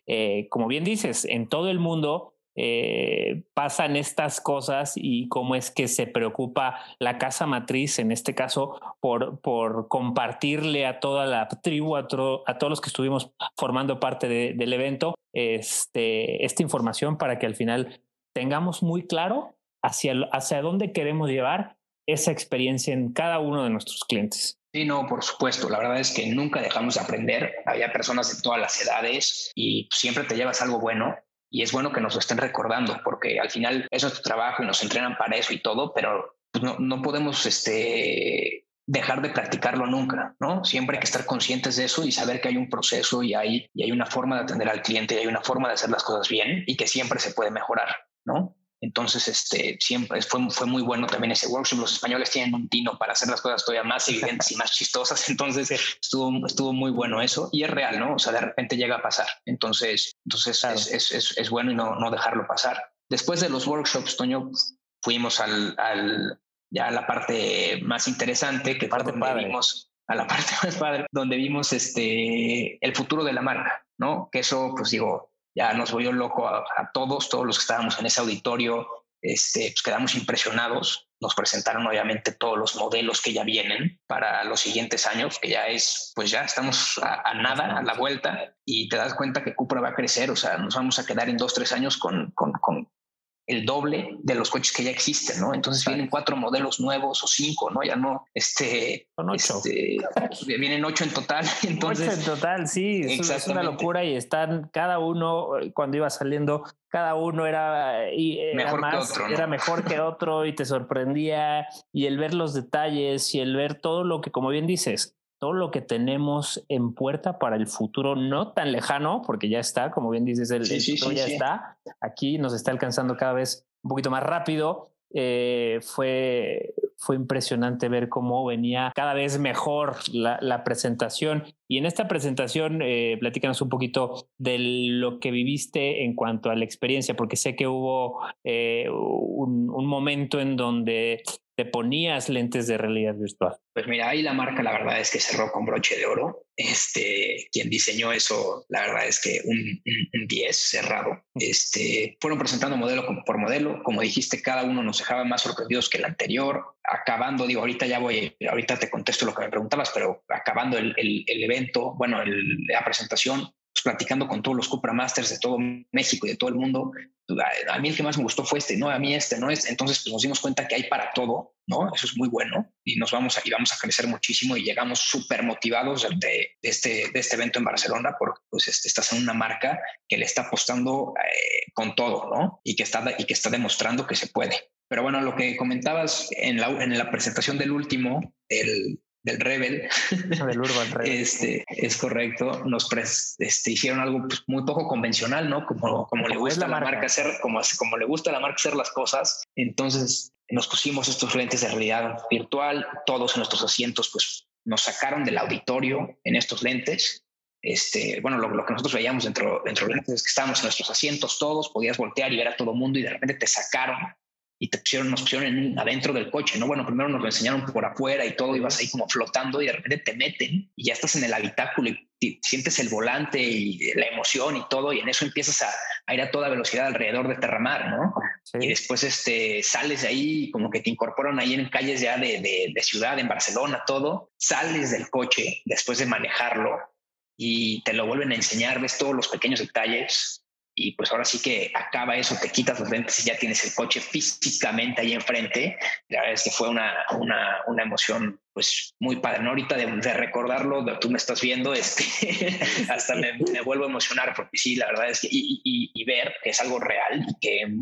como 0.61 0.69
bien 0.69 0.83
dices, 0.83 1.25
en 1.25 1.49
todo 1.49 1.71
el 1.71 1.79
mundo 1.79 2.35
eh, 2.55 3.45
pasan 3.55 3.95
estas 3.95 4.39
cosas 4.39 4.93
y 4.95 5.27
cómo 5.27 5.55
es 5.55 5.71
que 5.71 5.87
se 5.87 6.05
preocupa 6.05 6.77
la 6.99 7.17
casa 7.17 7.47
matriz, 7.47 7.97
en 7.97 8.11
este 8.11 8.35
caso, 8.35 8.79
por, 8.99 9.41
por 9.41 9.87
compartirle 9.87 10.85
a 10.85 10.99
toda 10.99 11.25
la 11.25 11.47
tribu, 11.47 11.95
a, 11.95 12.07
todos 12.07 12.45
los 12.69 12.79
que 12.79 12.89
estuvimos 12.89 13.31
formando 13.57 13.99
parte 13.99 14.53
del 14.53 14.71
evento, 14.71 15.15
este, 15.33 16.45
esta 16.45 16.61
información 16.61 17.17
para 17.17 17.39
que 17.39 17.47
al 17.47 17.55
final 17.55 18.03
tengamos 18.35 18.83
muy 18.83 19.07
claro 19.07 19.55
hacia, 19.83 20.13
hacia 20.31 20.61
dónde 20.61 20.91
queremos 20.91 21.27
llevar 21.27 21.75
esa 22.07 22.31
experiencia 22.31 22.93
en 22.93 23.13
cada 23.13 23.39
uno 23.39 23.63
de 23.63 23.71
nuestros 23.71 24.03
clientes. 24.03 24.60
Sí, 24.73 24.85
no, 24.85 25.05
por 25.05 25.23
supuesto. 25.23 25.69
La 25.69 25.79
verdad 25.79 25.99
es 25.99 26.11
que 26.11 26.27
nunca 26.27 26.61
dejamos 26.61 26.95
de 26.95 27.01
aprender. 27.01 27.55
Había 27.65 27.91
personas 27.91 28.33
de 28.33 28.41
todas 28.41 28.59
las 28.59 28.81
edades 28.81 29.51
y 29.53 29.89
siempre 29.91 30.23
te 30.23 30.35
llevas 30.35 30.61
algo 30.61 30.79
bueno. 30.79 31.15
Y 31.49 31.63
es 31.63 31.73
bueno 31.73 31.91
que 31.91 31.99
nos 31.99 32.13
lo 32.13 32.19
estén 32.19 32.37
recordando 32.37 33.01
porque 33.03 33.39
al 33.39 33.49
final 33.49 33.85
es 33.91 34.03
nuestro 34.03 34.23
trabajo 34.23 34.63
y 34.63 34.65
nos 34.65 34.81
entrenan 34.81 35.17
para 35.17 35.35
eso 35.35 35.53
y 35.53 35.61
todo, 35.61 35.93
pero 35.93 36.37
pues 36.49 36.63
no, 36.63 36.77
no 36.79 37.01
podemos 37.01 37.45
este, 37.45 38.65
dejar 38.87 39.21
de 39.21 39.29
practicarlo 39.29 39.85
nunca, 39.85 40.35
¿no? 40.39 40.63
Siempre 40.63 40.95
hay 40.95 41.01
que 41.01 41.05
estar 41.05 41.25
conscientes 41.25 41.75
de 41.75 41.85
eso 41.85 42.05
y 42.05 42.11
saber 42.13 42.39
que 42.39 42.47
hay 42.47 42.57
un 42.57 42.69
proceso 42.69 43.21
y 43.21 43.33
hay, 43.33 43.69
y 43.73 43.83
hay 43.83 43.91
una 43.91 44.05
forma 44.05 44.37
de 44.37 44.43
atender 44.43 44.69
al 44.69 44.81
cliente 44.81 45.15
y 45.15 45.19
hay 45.19 45.27
una 45.27 45.41
forma 45.41 45.67
de 45.67 45.73
hacer 45.73 45.89
las 45.89 46.03
cosas 46.03 46.29
bien 46.29 46.63
y 46.65 46.77
que 46.77 46.87
siempre 46.87 47.19
se 47.19 47.33
puede 47.33 47.51
mejorar, 47.51 47.89
¿no? 48.25 48.55
Entonces, 48.81 49.27
este, 49.27 49.77
siempre 49.79 50.21
fue, 50.23 50.49
fue 50.49 50.65
muy 50.65 50.81
bueno 50.81 51.05
también 51.05 51.31
ese 51.31 51.47
workshop. 51.47 51.79
Los 51.79 51.93
españoles 51.93 52.31
tienen 52.31 52.55
un 52.55 52.67
tino 52.67 52.97
para 52.97 53.13
hacer 53.13 53.29
las 53.29 53.39
cosas 53.39 53.63
todavía 53.63 53.87
más 53.87 54.09
evidentes 54.09 54.51
y 54.51 54.55
más 54.55 54.71
chistosas. 54.71 55.29
Entonces, 55.29 55.69
estuvo, 55.71 56.45
estuvo 56.45 56.73
muy 56.73 56.91
bueno 56.91 57.21
eso 57.21 57.49
y 57.51 57.63
es 57.63 57.69
real, 57.69 57.99
¿no? 57.99 58.15
O 58.15 58.19
sea, 58.19 58.33
de 58.33 58.41
repente 58.41 58.77
llega 58.77 58.97
a 58.97 59.01
pasar. 59.01 59.27
Entonces, 59.45 60.17
entonces 60.25 60.63
es, 60.91 61.11
es, 61.11 61.37
es, 61.37 61.49
bueno 61.51 61.71
y 61.71 61.75
no, 61.75 61.95
no 61.95 62.09
dejarlo 62.09 62.47
pasar. 62.47 62.81
Después 63.07 63.39
de 63.39 63.49
los 63.49 63.67
workshops, 63.67 64.17
Toño, 64.17 64.49
fuimos 65.03 65.39
al, 65.39 65.75
al 65.77 66.39
ya 66.71 66.87
a 66.87 66.91
la 66.91 67.05
parte 67.05 67.81
más 67.83 68.07
interesante, 68.07 68.77
que 68.77 68.87
parte 68.87 69.11
donde 69.11 69.45
vimos 69.45 69.91
a 70.07 70.15
la 70.15 70.27
parte 70.27 70.53
más 70.63 70.75
padre, 70.77 71.05
donde 71.11 71.35
vimos 71.35 71.71
este 71.73 72.83
el 72.83 72.95
futuro 72.95 73.23
de 73.23 73.33
la 73.33 73.41
marca, 73.41 73.85
¿no? 73.99 74.29
Que 74.31 74.39
eso, 74.39 74.73
pues 74.75 74.89
digo, 74.89 75.30
ya 75.55 75.73
nos 75.73 75.91
volvió 75.91 76.11
loco 76.11 76.47
a, 76.47 76.91
todos, 76.93 77.29
todos 77.29 77.45
los 77.45 77.57
que 77.57 77.63
estábamos 77.63 77.99
en 77.99 78.05
ese 78.05 78.21
auditorio, 78.21 78.87
este, 79.21 79.71
pues 79.71 79.81
quedamos 79.83 80.15
impresionados. 80.15 81.09
Nos 81.19 81.35
presentaron 81.35 81.85
obviamente 81.85 82.31
todos 82.31 82.57
los 82.57 82.75
modelos 82.75 83.21
que 83.21 83.33
ya 83.33 83.43
vienen 83.43 83.99
para 84.07 84.43
los 84.43 84.59
siguientes 84.59 85.05
años, 85.05 85.37
que 85.39 85.49
ya 85.49 85.67
es, 85.67 86.11
pues 86.15 86.31
ya 86.31 86.43
estamos 86.43 86.99
a, 87.03 87.33
nada, 87.35 87.77
a 87.77 87.83
la 87.83 87.93
vuelta, 87.93 88.55
y 88.65 88.89
te 88.89 88.97
das 88.97 89.13
cuenta 89.13 89.43
que 89.43 89.53
Cupra 89.53 89.81
va 89.81 89.89
a 89.89 89.95
crecer, 89.95 90.31
o 90.31 90.35
sea, 90.35 90.57
nos 90.57 90.75
vamos 90.75 90.97
a 90.97 91.05
quedar 91.05 91.29
en 91.29 91.37
dos, 91.37 91.53
tres 91.53 91.71
años 91.73 91.97
con, 91.97 92.31
con, 92.31 92.53
con 92.53 92.89
el 93.51 93.65
doble 93.65 94.17
de 94.19 94.35
los 94.35 94.49
coches 94.49 94.71
que 94.71 94.83
ya 94.83 94.91
existen, 94.91 95.41
¿no? 95.41 95.53
Entonces 95.53 95.83
vienen 95.85 96.07
cuatro 96.07 96.37
modelos 96.37 96.79
nuevos 96.79 97.21
o 97.23 97.27
cinco, 97.27 97.69
¿no? 97.69 97.83
Ya 97.83 97.97
no, 97.97 98.25
este... 98.33 99.09
Son 99.15 99.29
ocho. 99.29 99.57
Este, 99.57 99.97
vienen 100.57 100.83
ocho 100.85 101.03
en 101.03 101.11
total. 101.11 101.45
Entonces, 101.63 102.07
ocho 102.07 102.17
en 102.19 102.25
total, 102.25 102.67
sí. 102.67 103.01
Es 103.03 103.47
una 103.47 103.61
locura 103.61 104.05
y 104.05 104.15
están 104.15 104.69
cada 104.71 104.99
uno, 104.99 105.49
cuando 105.73 105.97
iba 105.97 106.09
saliendo, 106.09 106.63
cada 106.87 107.15
uno 107.15 107.45
era, 107.45 108.11
y, 108.13 108.39
mejor 108.55 108.89
que 108.89 108.95
otro, 108.95 109.27
era 109.27 109.47
mejor 109.47 109.83
que 109.83 109.99
otro 109.99 110.45
y 110.45 110.53
te 110.53 110.65
sorprendía 110.65 111.67
y 111.91 112.05
el 112.05 112.17
ver 112.17 112.33
los 112.33 112.53
detalles 112.53 113.35
y 113.35 113.39
el 113.39 113.55
ver 113.55 113.75
todo 113.75 114.03
lo 114.03 114.21
que, 114.21 114.31
como 114.31 114.49
bien 114.49 114.65
dices, 114.65 115.15
todo 115.41 115.53
lo 115.53 115.71
que 115.71 115.81
tenemos 115.81 116.63
en 116.69 116.93
puerta 116.93 117.39
para 117.39 117.55
el 117.55 117.65
futuro 117.65 118.15
no 118.15 118.53
tan 118.53 118.71
lejano, 118.71 119.23
porque 119.25 119.49
ya 119.49 119.59
está, 119.59 119.89
como 119.89 120.11
bien 120.11 120.23
dices, 120.23 120.51
el, 120.51 120.63
futuro 120.67 121.13
ya 121.13 121.25
está. 121.25 121.77
Aquí 121.99 122.37
nos 122.37 122.53
está 122.53 122.69
alcanzando 122.69 123.17
cada 123.17 123.33
vez 123.33 123.65
un 123.81 123.89
poquito 123.89 124.11
más 124.11 124.21
rápido. 124.21 124.91
Eh, 125.15 125.79
fue, 125.81 126.75
fue 126.95 127.15
impresionante 127.15 127.89
ver 127.89 128.07
cómo 128.07 128.45
venía 128.45 128.91
cada 128.93 129.15
vez 129.15 129.39
mejor 129.39 129.95
la, 130.13 130.63
presentación. 130.63 131.43
Y 131.67 131.79
en 131.79 131.87
esta 131.87 132.07
presentación, 132.07 132.83
eh, 132.83 133.17
platícanos 133.19 133.63
un 133.63 133.69
poquito 133.69 134.27
de 134.37 134.59
lo 134.59 135.19
que 135.19 135.31
viviste 135.31 136.05
en 136.05 136.13
cuanto 136.13 136.51
a 136.51 136.55
la 136.55 136.65
experiencia, 136.65 137.15
porque 137.15 137.35
sé 137.35 137.55
que 137.55 137.65
hubo 137.65 138.19
eh, 138.43 138.85
un, 138.91 139.71
un, 139.71 139.87
momento 139.87 140.39
en 140.39 140.55
donde 140.55 141.23
te 141.61 141.69
ponías 141.69 142.27
lentes 142.27 142.65
de 142.65 142.75
realidad 142.75 143.13
virtual? 143.13 143.55
Pues 143.73 143.85
mira, 143.87 144.09
ahí 144.09 144.23
la 144.23 144.33
marca 144.33 144.63
la 144.63 144.71
verdad 144.71 144.99
es 144.99 145.11
que 145.11 145.19
cerró 145.19 145.51
con 145.51 145.63
broche 145.63 145.95
de 145.95 146.07
oro. 146.07 146.45
Este, 146.55 147.47
quien 147.51 147.69
diseñó 147.69 148.11
eso, 148.11 148.65
la 148.69 148.81
verdad 148.81 149.07
es 149.07 149.21
que 149.21 149.41
un, 149.45 150.27
10 150.27 150.57
cerrado. 150.57 151.23
Este, 151.35 152.17
fueron 152.19 152.39
presentando 152.39 152.77
modelo 152.77 153.05
por 153.25 153.37
modelo. 153.37 153.83
Como 153.83 154.01
dijiste, 154.01 154.41
cada 154.41 154.63
uno 154.63 154.81
nos 154.81 154.97
dejaba 154.97 155.23
más 155.23 155.43
sorprendidos 155.43 155.87
que 155.87 155.99
el 155.99 156.05
anterior. 156.05 156.63
Acabando, 156.83 157.45
digo, 157.45 157.61
ahorita 157.61 157.85
ya 157.85 157.99
voy, 157.99 158.35
ahorita 158.49 158.79
te 158.79 158.89
contesto 158.89 159.27
lo 159.27 159.35
que 159.35 159.43
me 159.43 159.49
preguntabas, 159.49 159.91
pero 159.93 160.23
acabando 160.29 160.79
el, 160.79 160.95
el 160.97 161.43
evento, 161.43 161.93
bueno, 161.93 162.23
la 162.25 162.83
presentación, 162.83 163.53
pues, 163.73 163.83
platicando 163.83 164.27
con 164.27 164.41
todos 164.41 164.57
los 164.57 164.67
Cupra 164.67 164.93
Masters 164.93 165.29
de 165.29 165.39
todo 165.39 165.57
México 165.91 166.27
y 166.27 166.31
de 166.31 166.35
todo 166.35 166.49
el 166.49 166.55
mundo, 166.55 166.91
a, 167.69 167.79
mí 167.79 167.89
el 167.89 167.95
que 167.95 168.03
más 168.03 168.17
me 168.17 168.23
gustó 168.23 168.43
fue 168.43 168.59
este, 168.59 168.75
no, 168.75 168.89
a 168.89 168.99
mí 168.99 169.13
este, 169.15 169.37
no 169.39 169.49
es. 169.49 169.69
Entonces 169.69 170.01
pues, 170.03 170.11
nos 170.11 170.21
dimos 170.21 170.39
cuenta 170.39 170.67
que 170.67 170.75
hay 170.75 170.83
para 170.83 171.11
todo, 171.13 171.55
¿no? 171.67 171.93
Eso 171.93 172.07
es 172.07 172.17
muy 172.17 172.27
bueno 172.27 172.69
y 172.83 172.97
nos 172.97 173.11
vamos 173.11 173.37
a, 173.37 173.41
y 173.45 173.49
vamos 173.49 173.71
a 173.71 173.77
crecer 173.77 174.07
muchísimo 174.07 174.57
y 174.57 174.63
llegamos 174.63 174.99
súper 174.99 175.43
motivados 175.43 176.07
de, 176.19 176.57
este, 176.61 177.09
de 177.11 177.19
este 177.19 177.35
evento 177.35 177.59
en 177.59 177.65
Barcelona 177.65 178.15
porque 178.19 178.41
pues 178.49 178.67
este, 178.67 178.87
estás 178.87 179.13
en 179.13 179.21
una 179.21 179.33
marca 179.33 179.79
que 180.07 180.17
le 180.17 180.25
está 180.25 180.43
apostando 180.43 181.13
eh, 181.17 181.71
con 181.73 181.95
todo, 181.95 182.29
¿no? 182.29 182.59
Y 182.63 182.75
que, 182.75 182.83
está, 182.83 183.03
y 183.17 183.25
que 183.25 183.33
está 183.33 183.49
demostrando 183.49 184.05
que 184.05 184.15
se 184.15 184.27
puede. 184.27 184.55
Pero 184.89 185.03
bueno, 185.03 185.21
lo 185.21 185.35
que 185.35 185.55
comentabas 185.55 186.27
en 186.31 186.59
la, 186.59 186.67
en 186.67 186.97
la 186.97 187.09
presentación 187.09 187.57
del 187.57 187.71
último, 187.71 188.35
el, 188.49 188.99
del 189.23 189.39
Rebel. 189.39 189.89
Del 190.11 190.59
Urban 190.59 190.91
Rebel. 190.91 191.21
Este, 191.21 191.63
es 191.69 191.97
correcto. 191.97 192.63
Nos 192.65 192.89
este, 193.39 193.71
hicieron 193.71 193.99
algo 193.99 194.27
pues, 194.27 194.43
muy 194.47 194.63
poco 194.65 194.87
convencional, 194.87 195.49
¿no? 195.49 195.65
Como, 195.65 196.07
como 196.07 196.27
le 196.27 196.37
gusta 196.37 196.67
la 196.67 196.79
marca. 196.79 197.05
hacer, 197.05 197.27
como, 197.41 197.61
como 197.77 197.97
le 197.97 198.05
gusta 198.05 198.29
a 198.29 198.33
la 198.33 198.39
marca 198.39 198.55
hacer 198.55 198.75
las 198.75 198.91
cosas. 198.91 199.43
Entonces 199.55 200.33
nos 200.49 200.67
pusimos 200.67 201.07
estos 201.07 201.33
lentes 201.35 201.61
de 201.61 201.69
realidad 201.69 202.19
virtual, 202.29 202.85
todos 203.05 203.35
en 203.35 203.39
nuestros 203.39 203.63
asientos, 203.63 204.09
pues 204.11 204.47
nos 204.65 204.81
sacaron 204.81 205.23
del 205.23 205.37
auditorio 205.37 206.19
en 206.23 206.35
estos 206.35 206.61
lentes. 206.61 207.23
Este, 207.63 208.19
bueno, 208.21 208.37
lo, 208.37 208.49
lo 208.49 208.65
que 208.65 208.73
nosotros 208.73 208.95
veíamos 208.95 209.23
dentro, 209.23 209.61
dentro 209.63 209.85
de 209.85 209.93
los 209.93 209.95
lentes 209.97 210.15
es 210.15 210.23
que 210.23 210.29
estábamos 210.29 210.59
en 210.59 210.65
nuestros 210.65 210.89
asientos 210.89 211.37
todos, 211.37 211.69
podías 211.69 211.97
voltear 211.97 212.33
y 212.33 212.37
ver 212.37 212.47
a 212.47 212.57
todo 212.57 212.73
mundo 212.73 212.99
y 212.99 213.03
de 213.03 213.11
repente 213.11 213.35
te 213.35 213.47
sacaron 213.47 213.97
y 214.63 214.69
te 214.69 214.77
pusieron, 214.77 215.09
nos 215.09 215.21
pusieron 215.21 215.79
adentro 215.79 216.13
del 216.13 216.29
coche, 216.29 216.59
¿no? 216.59 216.67
Bueno, 216.67 216.85
primero 216.85 217.09
nos 217.09 217.19
lo 217.19 217.25
enseñaron 217.25 217.65
por 217.65 217.83
afuera 217.83 218.23
y 218.23 218.35
todo, 218.35 218.55
y 218.55 218.59
vas 218.59 218.79
ahí 218.79 218.87
como 218.91 219.09
flotando 219.09 219.59
y 219.59 219.65
de 219.65 219.71
repente 219.71 219.97
te 219.97 220.15
meten 220.15 220.71
y 220.75 220.85
ya 220.85 220.93
estás 220.93 221.15
en 221.15 221.23
el 221.23 221.33
habitáculo 221.33 221.89
y 222.19 222.39
sientes 222.43 222.77
el 222.77 222.89
volante 222.89 223.41
y 223.41 223.91
la 223.95 224.05
emoción 224.05 224.57
y 224.57 224.63
todo, 224.69 224.93
y 224.93 224.99
en 224.99 225.09
eso 225.09 225.25
empiezas 225.25 225.63
a, 225.63 226.13
ir 226.13 226.21
a 226.21 226.29
toda 226.29 226.47
velocidad 226.49 226.85
alrededor 226.85 227.27
de 227.27 227.37
Terramar, 227.37 227.89
¿no? 227.89 228.13
Y 228.61 228.67
después 228.67 229.03
este, 229.03 229.63
sales 229.63 230.03
de 230.03 230.09
ahí, 230.09 230.51
como 230.51 230.69
que 230.69 230.81
te 230.81 230.91
incorporan 230.91 231.39
ahí 231.39 231.55
en 231.55 231.67
calles 231.69 231.99
ya 231.99 232.17
de, 232.17 232.39
de, 232.39 232.71
de 232.71 232.83
ciudad, 232.83 233.17
en 233.17 233.27
Barcelona, 233.27 233.81
todo, 233.87 234.29
sales 234.37 234.91
del 234.91 235.09
coche 235.09 235.63
después 235.65 235.97
de 235.97 236.05
manejarlo 236.05 236.77
y 237.35 237.81
te 237.81 237.93
lo 237.93 238.05
vuelven 238.05 238.31
a 238.31 238.35
enseñar, 238.35 238.79
ves 238.79 238.99
todos 238.99 239.15
los 239.15 239.27
pequeños 239.27 239.59
detalles, 239.59 240.40
y 240.87 240.91
pues 240.93 241.11
ahora 241.11 241.25
sí 241.25 241.39
que 241.41 241.71
acaba 241.73 242.15
eso, 242.15 242.35
te 242.41 242.49
quitas 242.49 242.79
los 242.79 242.89
lentes 242.89 243.19
y 243.19 243.27
ya 243.29 243.37
tienes 243.37 243.63
el 243.63 243.73
coche 243.73 243.99
físicamente 243.99 245.01
ahí 245.01 245.13
enfrente. 245.13 245.77
La 246.09 246.19
verdad 246.19 246.33
es 246.33 246.43
que 246.43 246.51
fue 246.51 246.69
una, 246.69 246.93
una, 247.17 247.57
una 247.67 247.83
emoción 247.83 248.39
pues 248.53 248.95
muy 248.99 249.17
padre. 249.17 249.43
¿no? 249.43 249.49
Ahorita 249.49 249.75
de, 249.75 250.13
recordarlo, 250.13 250.83
tú 250.99 251.09
me 251.09 251.17
estás 251.17 251.41
viendo, 251.41 251.73
este, 251.73 252.03
hasta 252.89 253.15
me, 253.15 253.33
me, 253.33 253.61
vuelvo 253.61 253.85
a 253.85 253.89
emocionar 253.89 254.33
porque 254.35 254.57
sí, 254.57 254.75
la 254.75 254.87
verdad 254.87 255.09
es 255.09 255.21
que 255.21 255.27
y, 255.31 255.61
y, 255.63 255.91
y, 255.93 256.05
ver 256.05 256.33
que 256.43 256.49
es 256.49 256.61
algo 256.61 256.79
real 256.79 257.25
y 257.27 257.39
que 257.39 257.77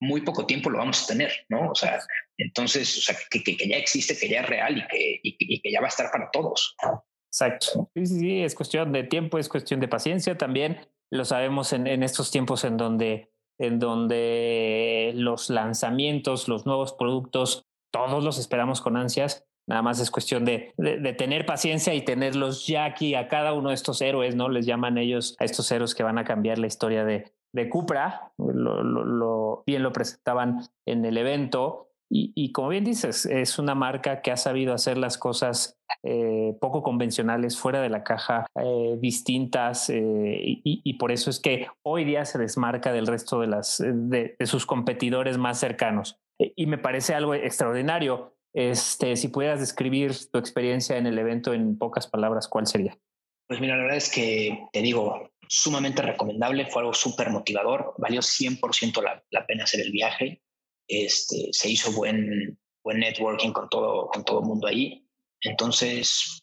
muy 0.00 0.20
poco 0.20 0.46
tiempo 0.46 0.70
lo 0.70 0.78
vamos 0.78 1.04
a 1.04 1.06
tener, 1.06 1.32
¿no? 1.48 1.70
O 1.70 1.74
sea, 1.74 1.98
entonces, 2.38 2.98
o 2.98 3.00
sea, 3.00 3.16
que, 3.30 3.42
que, 3.42 3.56
que 3.56 3.68
ya 3.68 3.76
existe, 3.76 4.16
que 4.18 4.28
ya 4.28 4.40
es 4.40 4.48
real 4.48 4.78
y 4.78 4.86
que, 4.86 5.20
y, 5.22 5.60
que 5.60 5.70
ya 5.70 5.80
va 5.80 5.86
a 5.86 5.90
estar 5.90 6.10
para 6.10 6.30
todos. 6.30 6.76
Exacto. 7.28 7.90
Sí, 7.94 8.06
sí, 8.06 8.18
sí, 8.20 8.42
es 8.42 8.54
cuestión 8.54 8.92
de 8.92 9.04
tiempo, 9.04 9.38
es 9.38 9.48
cuestión 9.48 9.80
de 9.80 9.88
paciencia 9.88 10.36
también 10.38 10.86
lo 11.10 11.24
sabemos 11.24 11.72
en, 11.72 12.02
estos 12.02 12.30
tiempos 12.30 12.64
en 12.64 12.76
donde, 12.76 13.32
en 13.58 13.78
donde 13.78 15.12
los 15.14 15.50
lanzamientos, 15.50 16.48
los 16.48 16.66
nuevos 16.66 16.92
productos, 16.92 17.66
todos 17.92 18.22
los 18.24 18.38
esperamos 18.38 18.80
con 18.80 18.96
ansias. 18.96 19.44
Nada 19.68 19.82
más 19.82 19.98
es 20.00 20.10
cuestión 20.10 20.44
de, 20.44 20.72
de, 20.76 21.12
tener 21.12 21.44
paciencia 21.44 21.92
y 21.94 22.04
tenerlos 22.04 22.66
ya 22.66 22.84
aquí 22.84 23.16
a 23.16 23.26
cada 23.26 23.52
uno 23.52 23.70
de 23.70 23.74
estos 23.74 24.00
héroes, 24.00 24.36
¿no? 24.36 24.48
Les 24.48 24.64
llaman 24.64 24.96
ellos 24.96 25.34
a 25.40 25.44
estos 25.44 25.70
héroes 25.72 25.94
que 25.94 26.04
van 26.04 26.18
a 26.18 26.24
cambiar 26.24 26.58
la 26.58 26.68
historia 26.68 27.04
de, 27.04 27.32
de 27.52 27.68
Cupra. 27.68 28.32
Lo, 28.38 28.84
lo, 28.84 29.64
bien 29.66 29.82
lo 29.82 29.92
presentaban 29.92 30.60
en 30.86 31.04
el 31.04 31.18
evento. 31.18 31.90
Y, 32.08 32.52
como 32.52 32.68
bien 32.68 32.84
dices, 32.84 33.26
es 33.26 33.58
una 33.58 33.74
marca 33.74 34.22
que 34.22 34.30
ha 34.30 34.36
sabido 34.36 34.72
hacer 34.72 34.96
las 34.96 35.18
cosas 35.18 35.76
eh, 36.04 36.54
poco 36.60 36.82
convencionales, 36.82 37.58
fuera 37.58 37.80
de 37.80 37.88
la 37.88 38.04
caja, 38.04 38.46
eh, 38.62 38.96
distintas, 39.00 39.90
eh, 39.90 40.60
y, 40.62 40.94
por 40.94 41.10
eso 41.10 41.30
es 41.30 41.40
que 41.40 41.66
hoy 41.82 42.04
día 42.04 42.24
se 42.24 42.38
desmarca 42.38 42.92
del 42.92 43.08
resto 43.08 43.40
de, 43.40 43.48
las, 43.48 43.82
de, 43.84 44.36
sus 44.44 44.66
competidores 44.66 45.36
más 45.36 45.58
cercanos. 45.58 46.20
y 46.38 46.66
me 46.66 46.78
parece 46.78 47.14
algo 47.14 47.34
extraordinario. 47.34 48.34
Este, 48.54 49.16
si 49.16 49.28
pudieras 49.28 49.60
describir 49.60 50.12
tu 50.32 50.38
experiencia 50.38 50.96
en 50.96 51.06
el 51.06 51.18
evento 51.18 51.52
en 51.52 51.76
pocas 51.76 52.06
palabras, 52.06 52.48
¿cuál 52.48 52.66
sería? 52.66 52.96
Pues 53.48 53.60
mira, 53.60 53.76
la 53.76 53.82
verdad 53.82 53.98
es 53.98 54.10
que 54.10 54.68
te 54.72 54.80
digo, 54.80 55.30
sumamente 55.48 56.02
recomendable, 56.02 56.66
fue 56.66 56.82
algo 56.82 56.94
súper 56.94 57.30
motivador, 57.30 57.94
valió 57.98 58.20
100% 58.20 59.02
la, 59.02 59.22
la 59.30 59.46
pena 59.46 59.64
hacer 59.64 59.80
el 59.80 59.92
viaje 59.92 60.42
este, 60.88 61.48
se 61.52 61.70
hizo 61.70 61.92
buen, 61.92 62.58
buen 62.82 63.00
networking 63.00 63.52
con 63.52 63.68
todo, 63.68 64.08
con 64.08 64.24
todo 64.24 64.42
mundo 64.42 64.66
ahí. 64.66 65.06
Entonces, 65.40 66.42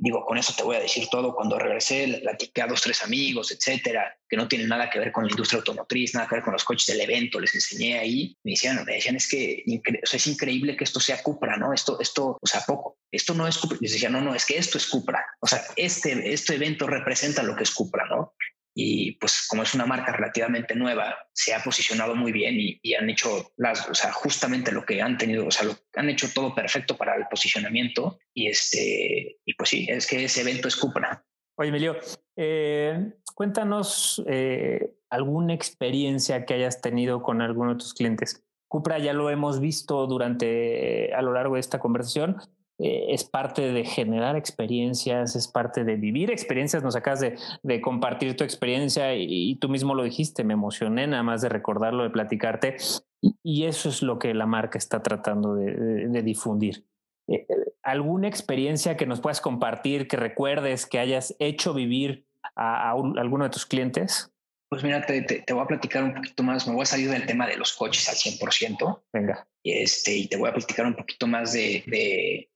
digo, 0.00 0.24
con 0.24 0.38
eso 0.38 0.52
te 0.56 0.62
voy 0.62 0.76
a 0.76 0.80
decir 0.80 1.08
todo. 1.10 1.34
Cuando 1.34 1.58
regresé, 1.58 2.06
le 2.06 2.18
platiqué 2.18 2.62
a 2.62 2.66
dos, 2.66 2.82
tres 2.82 3.02
amigos, 3.02 3.52
etcétera, 3.52 4.16
que 4.28 4.36
no 4.36 4.48
tienen 4.48 4.68
nada 4.68 4.90
que 4.90 4.98
ver 4.98 5.12
con 5.12 5.24
la 5.24 5.30
industria 5.30 5.58
automotriz, 5.58 6.14
nada 6.14 6.26
que 6.28 6.36
ver 6.36 6.44
con 6.44 6.52
los 6.52 6.64
coches 6.64 6.86
del 6.86 7.00
evento. 7.00 7.38
Les 7.38 7.54
enseñé 7.54 7.98
ahí. 7.98 8.36
Me 8.42 8.52
decían, 8.52 8.84
me 8.84 8.94
decían, 8.94 9.16
es 9.16 9.28
que 9.28 9.64
es 9.64 10.26
increíble 10.26 10.76
que 10.76 10.84
esto 10.84 11.00
sea 11.00 11.22
Cupra, 11.22 11.56
¿no? 11.56 11.72
Esto, 11.72 12.00
esto, 12.00 12.38
o 12.40 12.46
sea, 12.46 12.62
poco. 12.66 12.98
Esto 13.10 13.34
no 13.34 13.46
es 13.46 13.58
Cupra. 13.58 13.78
Les 13.80 13.92
decía, 13.92 14.08
no, 14.08 14.20
no, 14.20 14.34
es 14.34 14.44
que 14.44 14.56
esto 14.56 14.78
es 14.78 14.86
Cupra. 14.86 15.24
O 15.40 15.46
sea, 15.46 15.62
este, 15.76 16.32
este 16.32 16.54
evento 16.54 16.86
representa 16.86 17.42
lo 17.42 17.54
que 17.54 17.64
es 17.64 17.70
Cupra, 17.70 18.04
¿no? 18.06 18.34
Y 18.74 19.12
pues 19.12 19.46
como 19.48 19.62
es 19.62 19.74
una 19.74 19.86
marca 19.86 20.12
relativamente 20.12 20.74
nueva, 20.74 21.14
se 21.32 21.54
ha 21.54 21.62
posicionado 21.62 22.14
muy 22.14 22.32
bien 22.32 22.56
y, 22.58 22.94
han 22.94 23.10
hecho 23.10 23.52
las, 23.56 23.88
o 23.88 23.94
sea, 23.94 24.12
justamente 24.12 24.72
lo 24.72 24.84
que 24.84 25.02
han 25.02 25.18
tenido, 25.18 25.46
o 25.46 25.50
sea, 25.50 25.64
lo, 25.66 25.74
han 25.94 26.08
hecho 26.08 26.28
todo 26.32 26.54
perfecto 26.54 26.96
para 26.96 27.16
el 27.16 27.26
posicionamiento 27.28 28.18
y 28.34 28.48
este, 28.48 29.38
y 29.44 29.54
pues 29.54 29.70
sí, 29.70 29.86
es 29.88 30.06
que 30.06 30.24
ese 30.24 30.42
evento 30.42 30.68
es 30.68 30.76
Cupra. 30.76 31.24
Oye, 31.56 31.68
Emilio, 31.68 31.96
eh, 32.36 33.12
cuéntanos 33.34 34.22
eh, 34.26 34.94
alguna 35.10 35.52
experiencia 35.54 36.46
que 36.46 36.54
hayas 36.54 36.80
tenido 36.80 37.22
con 37.22 37.42
alguno 37.42 37.72
de 37.72 37.78
tus 37.78 37.94
clientes. 37.94 38.42
Cupra 38.68 38.98
ya 38.98 39.12
lo 39.12 39.28
hemos 39.28 39.60
visto 39.60 40.06
durante, 40.06 41.12
a 41.12 41.20
lo 41.20 41.34
largo 41.34 41.54
de 41.54 41.60
esta 41.60 41.78
conversación, 41.78 42.38
eh, 42.82 43.14
es 43.14 43.22
parte 43.22 43.72
de 43.72 43.84
generar 43.84 44.34
experiencias, 44.34 45.36
es 45.36 45.46
parte 45.46 45.84
de 45.84 45.94
vivir 45.94 46.32
experiencias. 46.32 46.82
Nos 46.82 46.96
acabas 46.96 47.20
de, 47.20 47.38
de 47.62 47.80
compartir 47.80 48.36
tu 48.36 48.42
experiencia 48.42 49.14
y, 49.14 49.54
tú 49.56 49.68
mismo 49.68 49.94
lo 49.94 50.02
dijiste, 50.02 50.42
me 50.42 50.54
emocioné 50.54 51.06
nada 51.06 51.22
más 51.22 51.42
de 51.42 51.48
recordarlo, 51.48 52.02
de 52.02 52.10
platicarte. 52.10 52.76
Y, 53.20 53.66
eso 53.66 53.88
es 53.88 54.02
lo 54.02 54.18
que 54.18 54.34
la 54.34 54.46
marca 54.46 54.78
está 54.78 55.00
tratando 55.00 55.54
de, 55.54 56.22
difundir. 56.22 56.84
Eh, 57.28 57.46
eh, 57.48 57.54
¿Alguna 57.84 58.26
experiencia 58.26 58.96
que 58.96 59.06
nos 59.06 59.20
puedas 59.20 59.40
compartir, 59.40 60.08
que 60.08 60.16
recuerdes, 60.16 60.84
que 60.84 60.98
hayas 60.98 61.36
hecho 61.38 61.74
vivir 61.74 62.26
a, 62.56 62.90
alguno 62.90 63.44
de 63.44 63.50
tus 63.50 63.64
clientes? 63.64 64.32
Pues 64.68 64.82
mira, 64.82 65.06
te, 65.06 65.22
te, 65.22 65.52
voy 65.52 65.62
a 65.62 65.66
platicar 65.66 66.02
un 66.02 66.14
poquito 66.14 66.42
más, 66.42 66.66
me 66.66 66.74
voy 66.74 66.82
a 66.82 66.86
salir 66.86 67.10
del 67.10 67.26
tema 67.26 67.46
de 67.46 67.58
los 67.58 67.74
coches 67.74 68.08
al 68.08 68.16
100%. 68.16 69.02
Venga. 69.12 69.46
Este, 69.62 70.16
y 70.16 70.26
te 70.26 70.36
voy 70.36 70.48
a 70.48 70.54
platicar 70.54 70.86
un 70.86 70.96
poquito 70.96 71.28
más 71.28 71.52
de, 71.52 71.84
de 71.86 72.51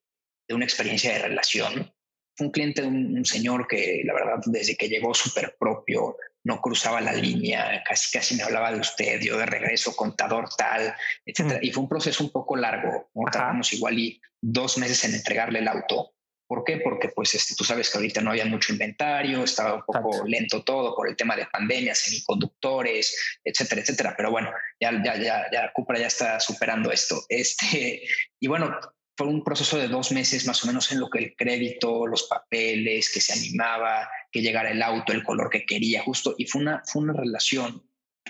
una 0.55 0.65
experiencia 0.65 1.13
de 1.13 1.21
relación. 1.21 1.93
Fue 2.37 2.47
un 2.47 2.53
cliente, 2.53 2.83
un, 2.83 3.19
un 3.19 3.25
señor 3.25 3.67
que 3.67 4.03
la 4.05 4.13
verdad 4.13 4.41
desde 4.47 4.77
que 4.77 4.89
llegó 4.89 5.15
súper 5.15 5.57
propio, 5.59 6.17
no 6.47 6.61
cruzaba 6.61 7.01
la 7.01 7.13
línea, 7.13 7.83
casi 7.85 8.17
casi 8.17 8.37
me 8.37 8.45
hablaba 8.45 8.71
de 8.71 8.79
usted, 8.79 9.21
yo 9.21 9.37
de 9.37 9.47
regreso, 9.47 9.97
contador 9.97 10.49
tal, 10.57 10.95
etcétera. 11.25 11.59
Y 11.61 11.73
fue 11.73 11.83
un 11.83 11.89
proceso 11.89 12.23
un 12.23 12.31
poco 12.31 12.55
largo, 12.55 13.11
tardamos 13.33 13.73
igual 13.73 13.99
y 13.99 14.21
dos 14.41 14.79
meses 14.79 15.05
en 15.05 15.15
entregarle 15.15 15.59
el 15.59 15.67
auto. 15.67 16.13
¿Por 16.47 16.63
qué? 16.63 16.77
Porque 16.77 17.09
pues 17.09 17.35
este, 17.35 17.57
tú 17.57 17.65
sabes 17.65 17.91
que 17.91 17.99
ahorita 17.99 18.21
no 18.21 18.31
había 18.31 18.47
mucho 18.47 18.73
inventario, 18.73 19.43
estaba 19.43 19.75
un 19.75 19.83
poco 19.85 20.25
lento 20.25 20.63
todo 20.63 20.95
por 20.95 21.09
el 21.09 21.17
tema 21.17 21.35
de 21.35 21.47
pandemia, 21.47 21.97
semiconductores, 21.97 23.41
etcétera, 23.43 23.81
etcétera. 23.81 24.15
Pero 24.17 24.31
bueno, 24.31 24.53
ya, 24.81 24.93
ya, 25.05 25.17
ya, 25.17 25.47
ya 25.51 25.73
Cupra 25.73 25.99
ya 25.99 26.07
está 26.07 26.39
superando 26.39 26.93
esto. 26.93 27.25
Este, 27.29 28.03
y 28.39 28.47
bueno, 28.47 28.79
fue 29.17 29.27
un 29.27 29.43
proceso 29.43 29.79
de 29.79 29.89
dos 29.89 30.13
meses 30.13 30.47
más 30.47 30.63
o 30.63 30.67
menos 30.67 30.93
en 30.93 31.01
lo 31.01 31.09
que 31.09 31.19
el 31.19 31.37
crédito, 31.37 32.07
los 32.07 32.25
papeles, 32.25 33.11
que 33.13 33.21
se 33.21 33.33
animaba, 33.33 34.09
que 34.31 34.43
llegara 34.43 34.71
el 34.71 34.83
auto, 34.83 35.13
el 35.13 35.25
color 35.25 35.49
que 35.49 35.65
quería, 35.65 36.03
justo. 36.03 36.35
Y 36.37 36.47
fue 36.47 36.61
una, 36.61 36.83
fue 36.85 37.03
una 37.03 37.15
relación 37.15 37.83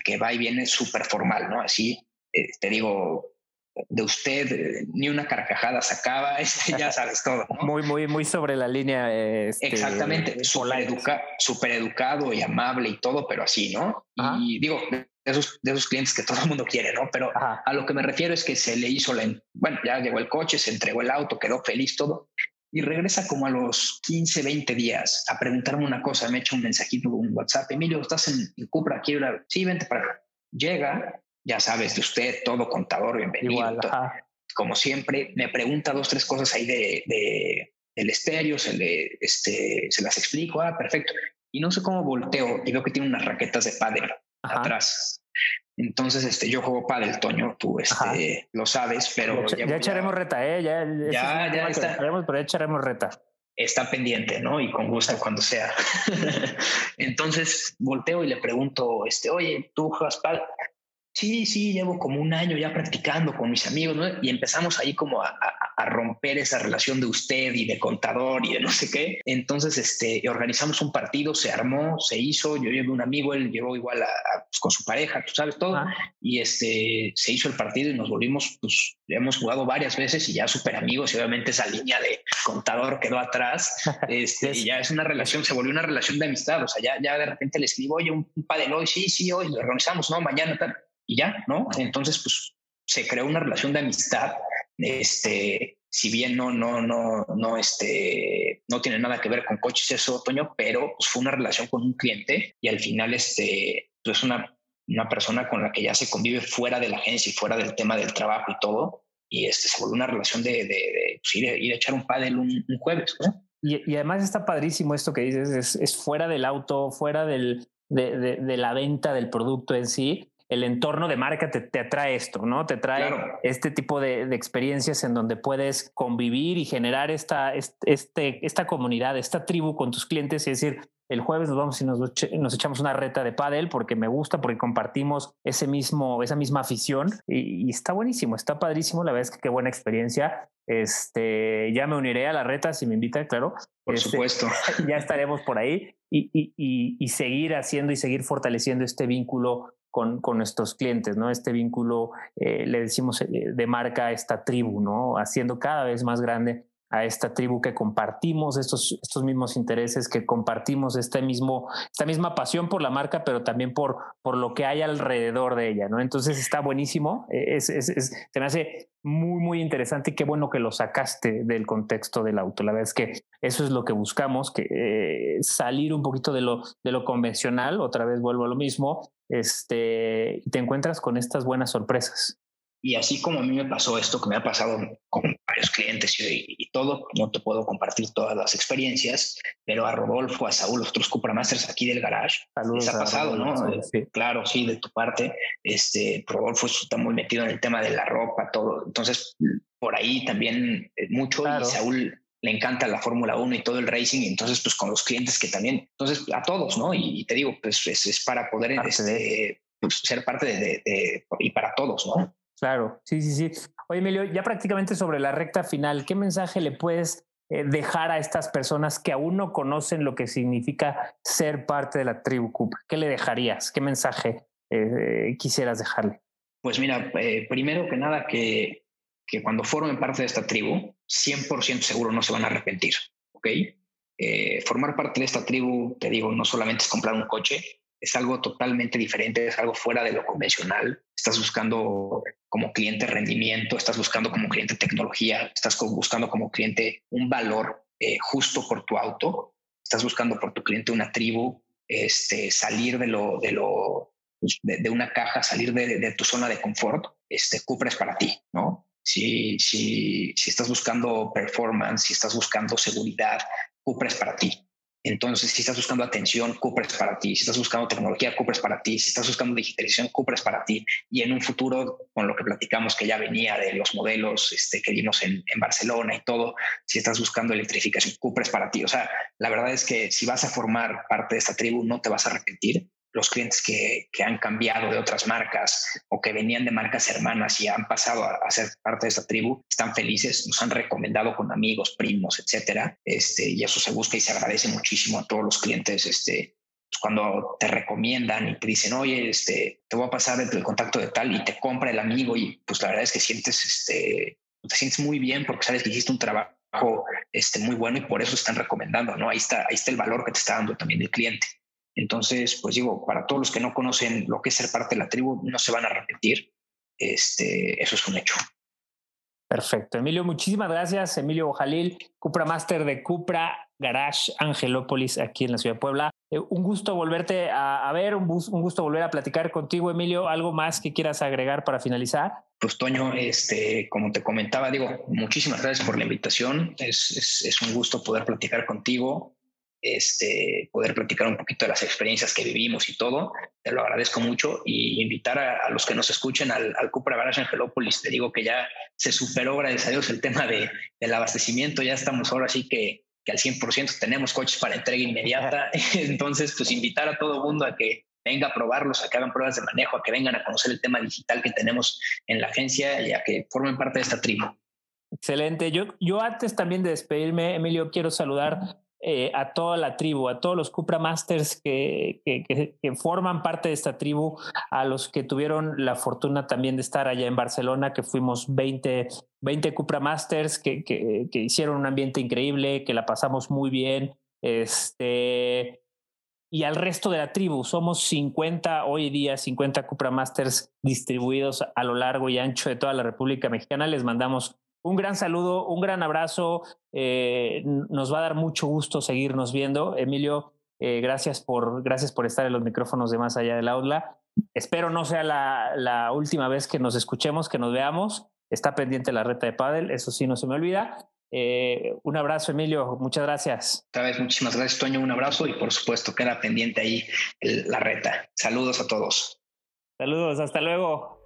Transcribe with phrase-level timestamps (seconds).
[0.03, 1.59] que va y viene súper formal, ¿no?
[1.61, 1.99] Así,
[2.31, 3.36] eh, te digo,
[3.89, 7.45] de usted eh, ni una carcajada sacaba, este, ya sabes todo.
[7.61, 9.13] Muy, muy, muy sobre la línea.
[9.13, 11.21] Este, Exactamente, súper educa,
[11.63, 14.05] educado y amable y todo, pero así, ¿no?
[14.39, 17.09] Y digo, de esos, de esos clientes que todo el mundo quiere, ¿no?
[17.11, 20.19] Pero a lo que me refiero es que se le hizo la, bueno, ya llegó
[20.19, 22.29] el coche, se entregó el auto, quedó feliz todo
[22.71, 26.63] y regresa como a los 15, 20 días a preguntarme una cosa, me echa un
[26.63, 29.01] mensajito, un WhatsApp, Emilio, ¿estás en, en Cupra?
[29.01, 30.21] Quiero ir Sí, vente para acá.
[30.51, 33.53] Llega, ya sabes, de usted, todo contador, bienvenido.
[33.53, 33.79] Igual,
[34.53, 39.87] como siempre, me pregunta dos, tres cosas ahí de, de del estéreo, se, le, este,
[39.89, 41.13] se las explico, ah, perfecto.
[41.51, 44.11] Y no sé cómo volteo y veo que tiene unas raquetas de pádel
[44.43, 45.23] atrás.
[45.77, 49.45] Entonces, este, yo juego pádel, Toño, tú este, lo sabes, pero...
[49.47, 50.61] Ya, echaremos reta, ¿eh?
[50.61, 51.93] Ya, ya, ya está.
[51.93, 53.09] Echaremos, pero echaremos reta.
[53.55, 54.59] Está pendiente, ¿no?
[54.59, 55.71] Y con gusto cuando sea.
[56.97, 60.41] Entonces, volteo y le pregunto, este, oye, ¿tú juegas pádel?
[61.17, 64.05] Sí, sí, llevo como un año ya practicando con mis amigos, ¿no?
[64.21, 65.35] Y empezamos ahí como a,
[65.89, 69.19] romper esa relación de usted y de contador y de no sé qué.
[69.25, 73.75] Entonces, este, organizamos un partido, se armó, se hizo, yo llevé un amigo, él llegó
[73.75, 74.07] igual a,
[74.49, 75.79] pues, con su pareja, tú sabes todo,
[76.21, 80.33] y este, se hizo el partido y nos volvimos, pues, hemos jugado varias veces y
[80.33, 84.91] ya súper amigos y obviamente esa línea de contador quedó atrás, este, y ya es
[84.91, 87.65] una relación, se volvió una relación de amistad, o sea, ya, ya de repente le
[87.65, 90.75] escribo, oye, un, un padel hoy, sí, sí, hoy lo organizamos, no, mañana tal
[91.07, 91.67] y ya, ¿no?
[91.77, 92.53] Entonces, pues
[92.85, 94.33] se creó una relación de amistad.
[94.77, 99.89] Este, si bien no, no, no, no, este, no tiene nada que ver con coches
[99.91, 104.21] eso, Toño, pero pues, fue una relación con un cliente y al final, este, pues
[104.23, 104.55] una,
[104.87, 107.75] una persona con la que ya se convive fuera de la agencia y fuera del
[107.75, 109.03] tema del trabajo y todo.
[109.29, 112.65] Y este, se volvió una relación de, de, pues, ir, a echar un pádel un,
[112.79, 113.43] jueves, ¿no?
[113.61, 118.35] Y, además está padrísimo esto que dices, es, fuera del auto, fuera del, de, de,
[118.37, 122.45] de, la venta del producto en sí, el entorno de marca te, te atrae esto,
[122.45, 122.65] ¿no?
[122.65, 128.65] Te trae este tipo de, experiencias en donde puedes convivir y generar esta, este, esta
[128.65, 130.79] comunidad, esta tribu con tus clientes y decir,
[131.09, 134.41] el jueves nos vamos y nos, nos echamos una reta de pádel porque me gusta,
[134.41, 139.31] porque compartimos ese mismo, esa misma afición y, está buenísimo, está padrísimo, la verdad es
[139.31, 140.49] que qué buena experiencia.
[140.65, 143.53] Este, ya me uniré a la reta si me invitan, claro.
[143.85, 144.47] Por este, supuesto.
[144.87, 150.21] Ya estaremos por ahí y, y, y, seguir haciendo y seguir fortaleciendo este vínculo con,
[150.21, 151.29] con nuestros clientes, ¿no?
[151.29, 155.15] Este vínculo, eh, le decimos, eh, de marca a esta tribu, ¿no?
[155.17, 160.25] Haciendo cada vez más grande a esta tribu que compartimos estos, estos mismos intereses, que
[160.25, 164.65] compartimos este mismo, esta misma pasión por la marca, pero también por, por lo que
[164.65, 165.99] hay alrededor de ella, ¿no?
[165.99, 170.71] Entonces está buenísimo, es, se me hace muy, muy interesante y qué bueno que lo
[170.71, 172.63] sacaste del contexto del auto.
[172.63, 176.41] La verdad es que eso es lo que buscamos, que eh, salir un poquito de
[176.41, 181.45] lo, de lo convencional, otra vez vuelvo a lo mismo, este, te encuentras con estas
[181.45, 182.39] buenas sorpresas.
[182.81, 184.77] Y así como a mí me pasó esto, que me ha pasado
[185.09, 190.45] con varios clientes y, todo, no te puedo compartir todas las experiencias, pero a Rodolfo,
[190.45, 192.37] a Saúl, los otros Cupra Masters aquí del garage,
[192.73, 193.55] les ha pasado, ¿no?
[194.11, 195.33] Claro, sí, de tu parte.
[195.63, 198.85] Este, Rodolfo está muy metido en el tema de la ropa, todo.
[198.85, 199.35] Entonces,
[199.79, 203.87] por ahí también eh, mucho y Saúl le encanta la Fórmula 1 y todo el
[203.87, 206.93] racing, y entonces pues con los clientes que también, entonces a todos, ¿no?
[206.93, 212.05] Y, te digo, pues es, para poder este, pues, ser parte de, y para todos,
[212.05, 212.36] ¿no?
[212.59, 213.61] Claro, sí, sí, sí.
[213.87, 218.17] Oye, Emilio, ya prácticamente sobre la recta final, ¿qué mensaje le puedes eh, dejar a
[218.17, 222.79] estas personas que aún no conocen lo que significa ser parte de la tribu Cooper?
[222.87, 223.71] ¿Qué le dejarías?
[223.71, 226.21] ¿Qué mensaje eh, quisieras dejarle?
[226.61, 228.85] Pues mira, eh, primero que nada que,
[229.25, 232.93] que cuando formen parte de esta tribu, 100% seguro no se van a arrepentir,
[233.33, 233.47] ¿ok?
[234.65, 237.61] formar parte de esta tribu, te digo, no solamente es comprar un coche,
[237.99, 241.01] es algo totalmente diferente, es algo fuera de lo convencional.
[241.15, 247.29] Estás buscando como cliente rendimiento, estás buscando como cliente tecnología, estás buscando como cliente un
[247.29, 252.99] valor eh, justo por tu auto, estás buscando por tu cliente una tribu, este, salir
[252.99, 257.61] de lo, de lo, pues, de, una caja, salir de, tu zona de confort, este,
[257.65, 258.87] Cupra es para ti, ¿no?
[259.01, 263.39] Si, si, si estás buscando performance, si estás buscando seguridad,
[263.81, 264.66] Cupra es para ti.
[265.07, 267.35] Entonces, si estás buscando atención, Cooper para ti.
[267.35, 268.99] Si estás buscando tecnología, Cooper para ti.
[268.99, 270.85] Si estás buscando digitalización, Cooper para ti.
[271.09, 274.81] Y en un futuro, con lo que platicamos que ya venía de los modelos este,
[274.81, 278.83] que vimos en, Barcelona y todo, si estás buscando electrificación, Cooper para ti.
[278.83, 282.01] O sea, la verdad es que si vas a formar parte de esta tribu, no
[282.01, 286.31] te vas a arrepentir los clientes que, que, han cambiado de otras marcas o que
[286.31, 290.45] venían de marcas hermanas y han pasado a, ser parte de esta tribu están felices,
[290.47, 292.97] nos han recomendado con amigos, primos, etcétera.
[293.03, 296.05] Este, y eso se busca y se agradece muchísimo a todos los clientes.
[296.05, 296.55] Este,
[297.01, 301.07] cuando te recomiendan y te dicen, oye, este, te voy a pasar el, contacto de
[301.07, 304.75] tal y te compra el amigo y pues la verdad es que sientes, este, te
[304.75, 308.35] sientes muy bien porque sabes que hiciste un trabajo este, muy bueno y por eso
[308.35, 309.29] están recomendando, ¿no?
[309.29, 311.47] Ahí está, ahí está el valor que te está dando también el cliente.
[311.97, 314.99] Entonces, pues digo, para todos los que no conocen lo que es ser parte de
[314.99, 316.53] la tribu, no se van a repetir.
[316.95, 318.35] Este, eso es un hecho.
[319.49, 319.97] Perfecto.
[319.97, 321.17] Emilio, muchísimas gracias.
[321.17, 326.11] Emilio Jalil, Cupra Master de Cupra Garage Angelópolis, aquí en la ciudad de Puebla.
[326.29, 330.27] Eh, un gusto volverte a, ver, un, un, gusto volver a platicar contigo, Emilio.
[330.27, 332.33] ¿Algo más que quieras agregar para finalizar?
[332.59, 336.75] Pues Toño, este, como te comentaba, digo, muchísimas gracias por la invitación.
[336.77, 339.36] Es, es, es un gusto poder platicar contigo
[339.81, 343.31] este, poder platicar un poquito de las experiencias que vivimos y todo.
[343.63, 347.41] Te lo agradezco mucho y invitar a, los que nos escuchen al, al Cupra Garage
[347.41, 348.01] Angelópolis.
[348.01, 351.83] Te digo que ya se superó, gracias a Dios, el tema de, del abastecimiento.
[351.83, 355.69] Ya estamos ahora sí que, que al 100% tenemos coches para entrega inmediata.
[355.93, 359.55] Entonces, pues invitar a todo mundo a que venga a probarlos, a que hagan pruebas
[359.55, 362.99] de manejo, a que vengan a conocer el tema digital que tenemos en la agencia
[363.01, 364.45] y a que formen parte de esta tribu.
[365.11, 365.71] Excelente.
[365.71, 370.41] Yo, yo antes también de despedirme, Emilio, quiero saludar eh, a toda la tribu, a
[370.41, 374.39] todos los Cupra Masters que, que, forman parte de esta tribu,
[374.71, 379.07] a los que tuvieron la fortuna también de estar allá en Barcelona, que fuimos 20,
[379.41, 384.15] 20 Cupra Masters que, hicieron un ambiente increíble, que la pasamos muy bien.
[384.41, 385.83] Este,
[386.51, 387.63] y al resto de la tribu.
[387.63, 392.93] Somos 50 hoy día, 50 Cupra Masters distribuidos a lo largo y ancho de toda
[392.93, 393.85] la República Mexicana.
[393.85, 396.63] Les mandamos un gran saludo, un gran abrazo.
[396.93, 399.97] Eh, nos va a dar mucho gusto seguirnos viendo.
[399.97, 404.17] Emilio, eh, gracias, por, gracias por estar en los micrófonos de Más Allá del Aula.
[404.53, 408.27] Espero no sea la, última vez que nos escuchemos, que nos veamos.
[408.49, 410.97] Está pendiente la reta de pádel, eso sí, no se me olvida.
[411.31, 412.97] Eh, un abrazo, Emilio.
[413.01, 413.85] Muchas gracias.
[413.89, 415.01] Otra vez, muchísimas gracias, Toño.
[415.01, 417.03] Un abrazo y por supuesto queda pendiente ahí
[417.41, 418.29] la reta.
[418.35, 419.41] Saludos a todos.
[419.97, 421.17] Saludos, hasta luego.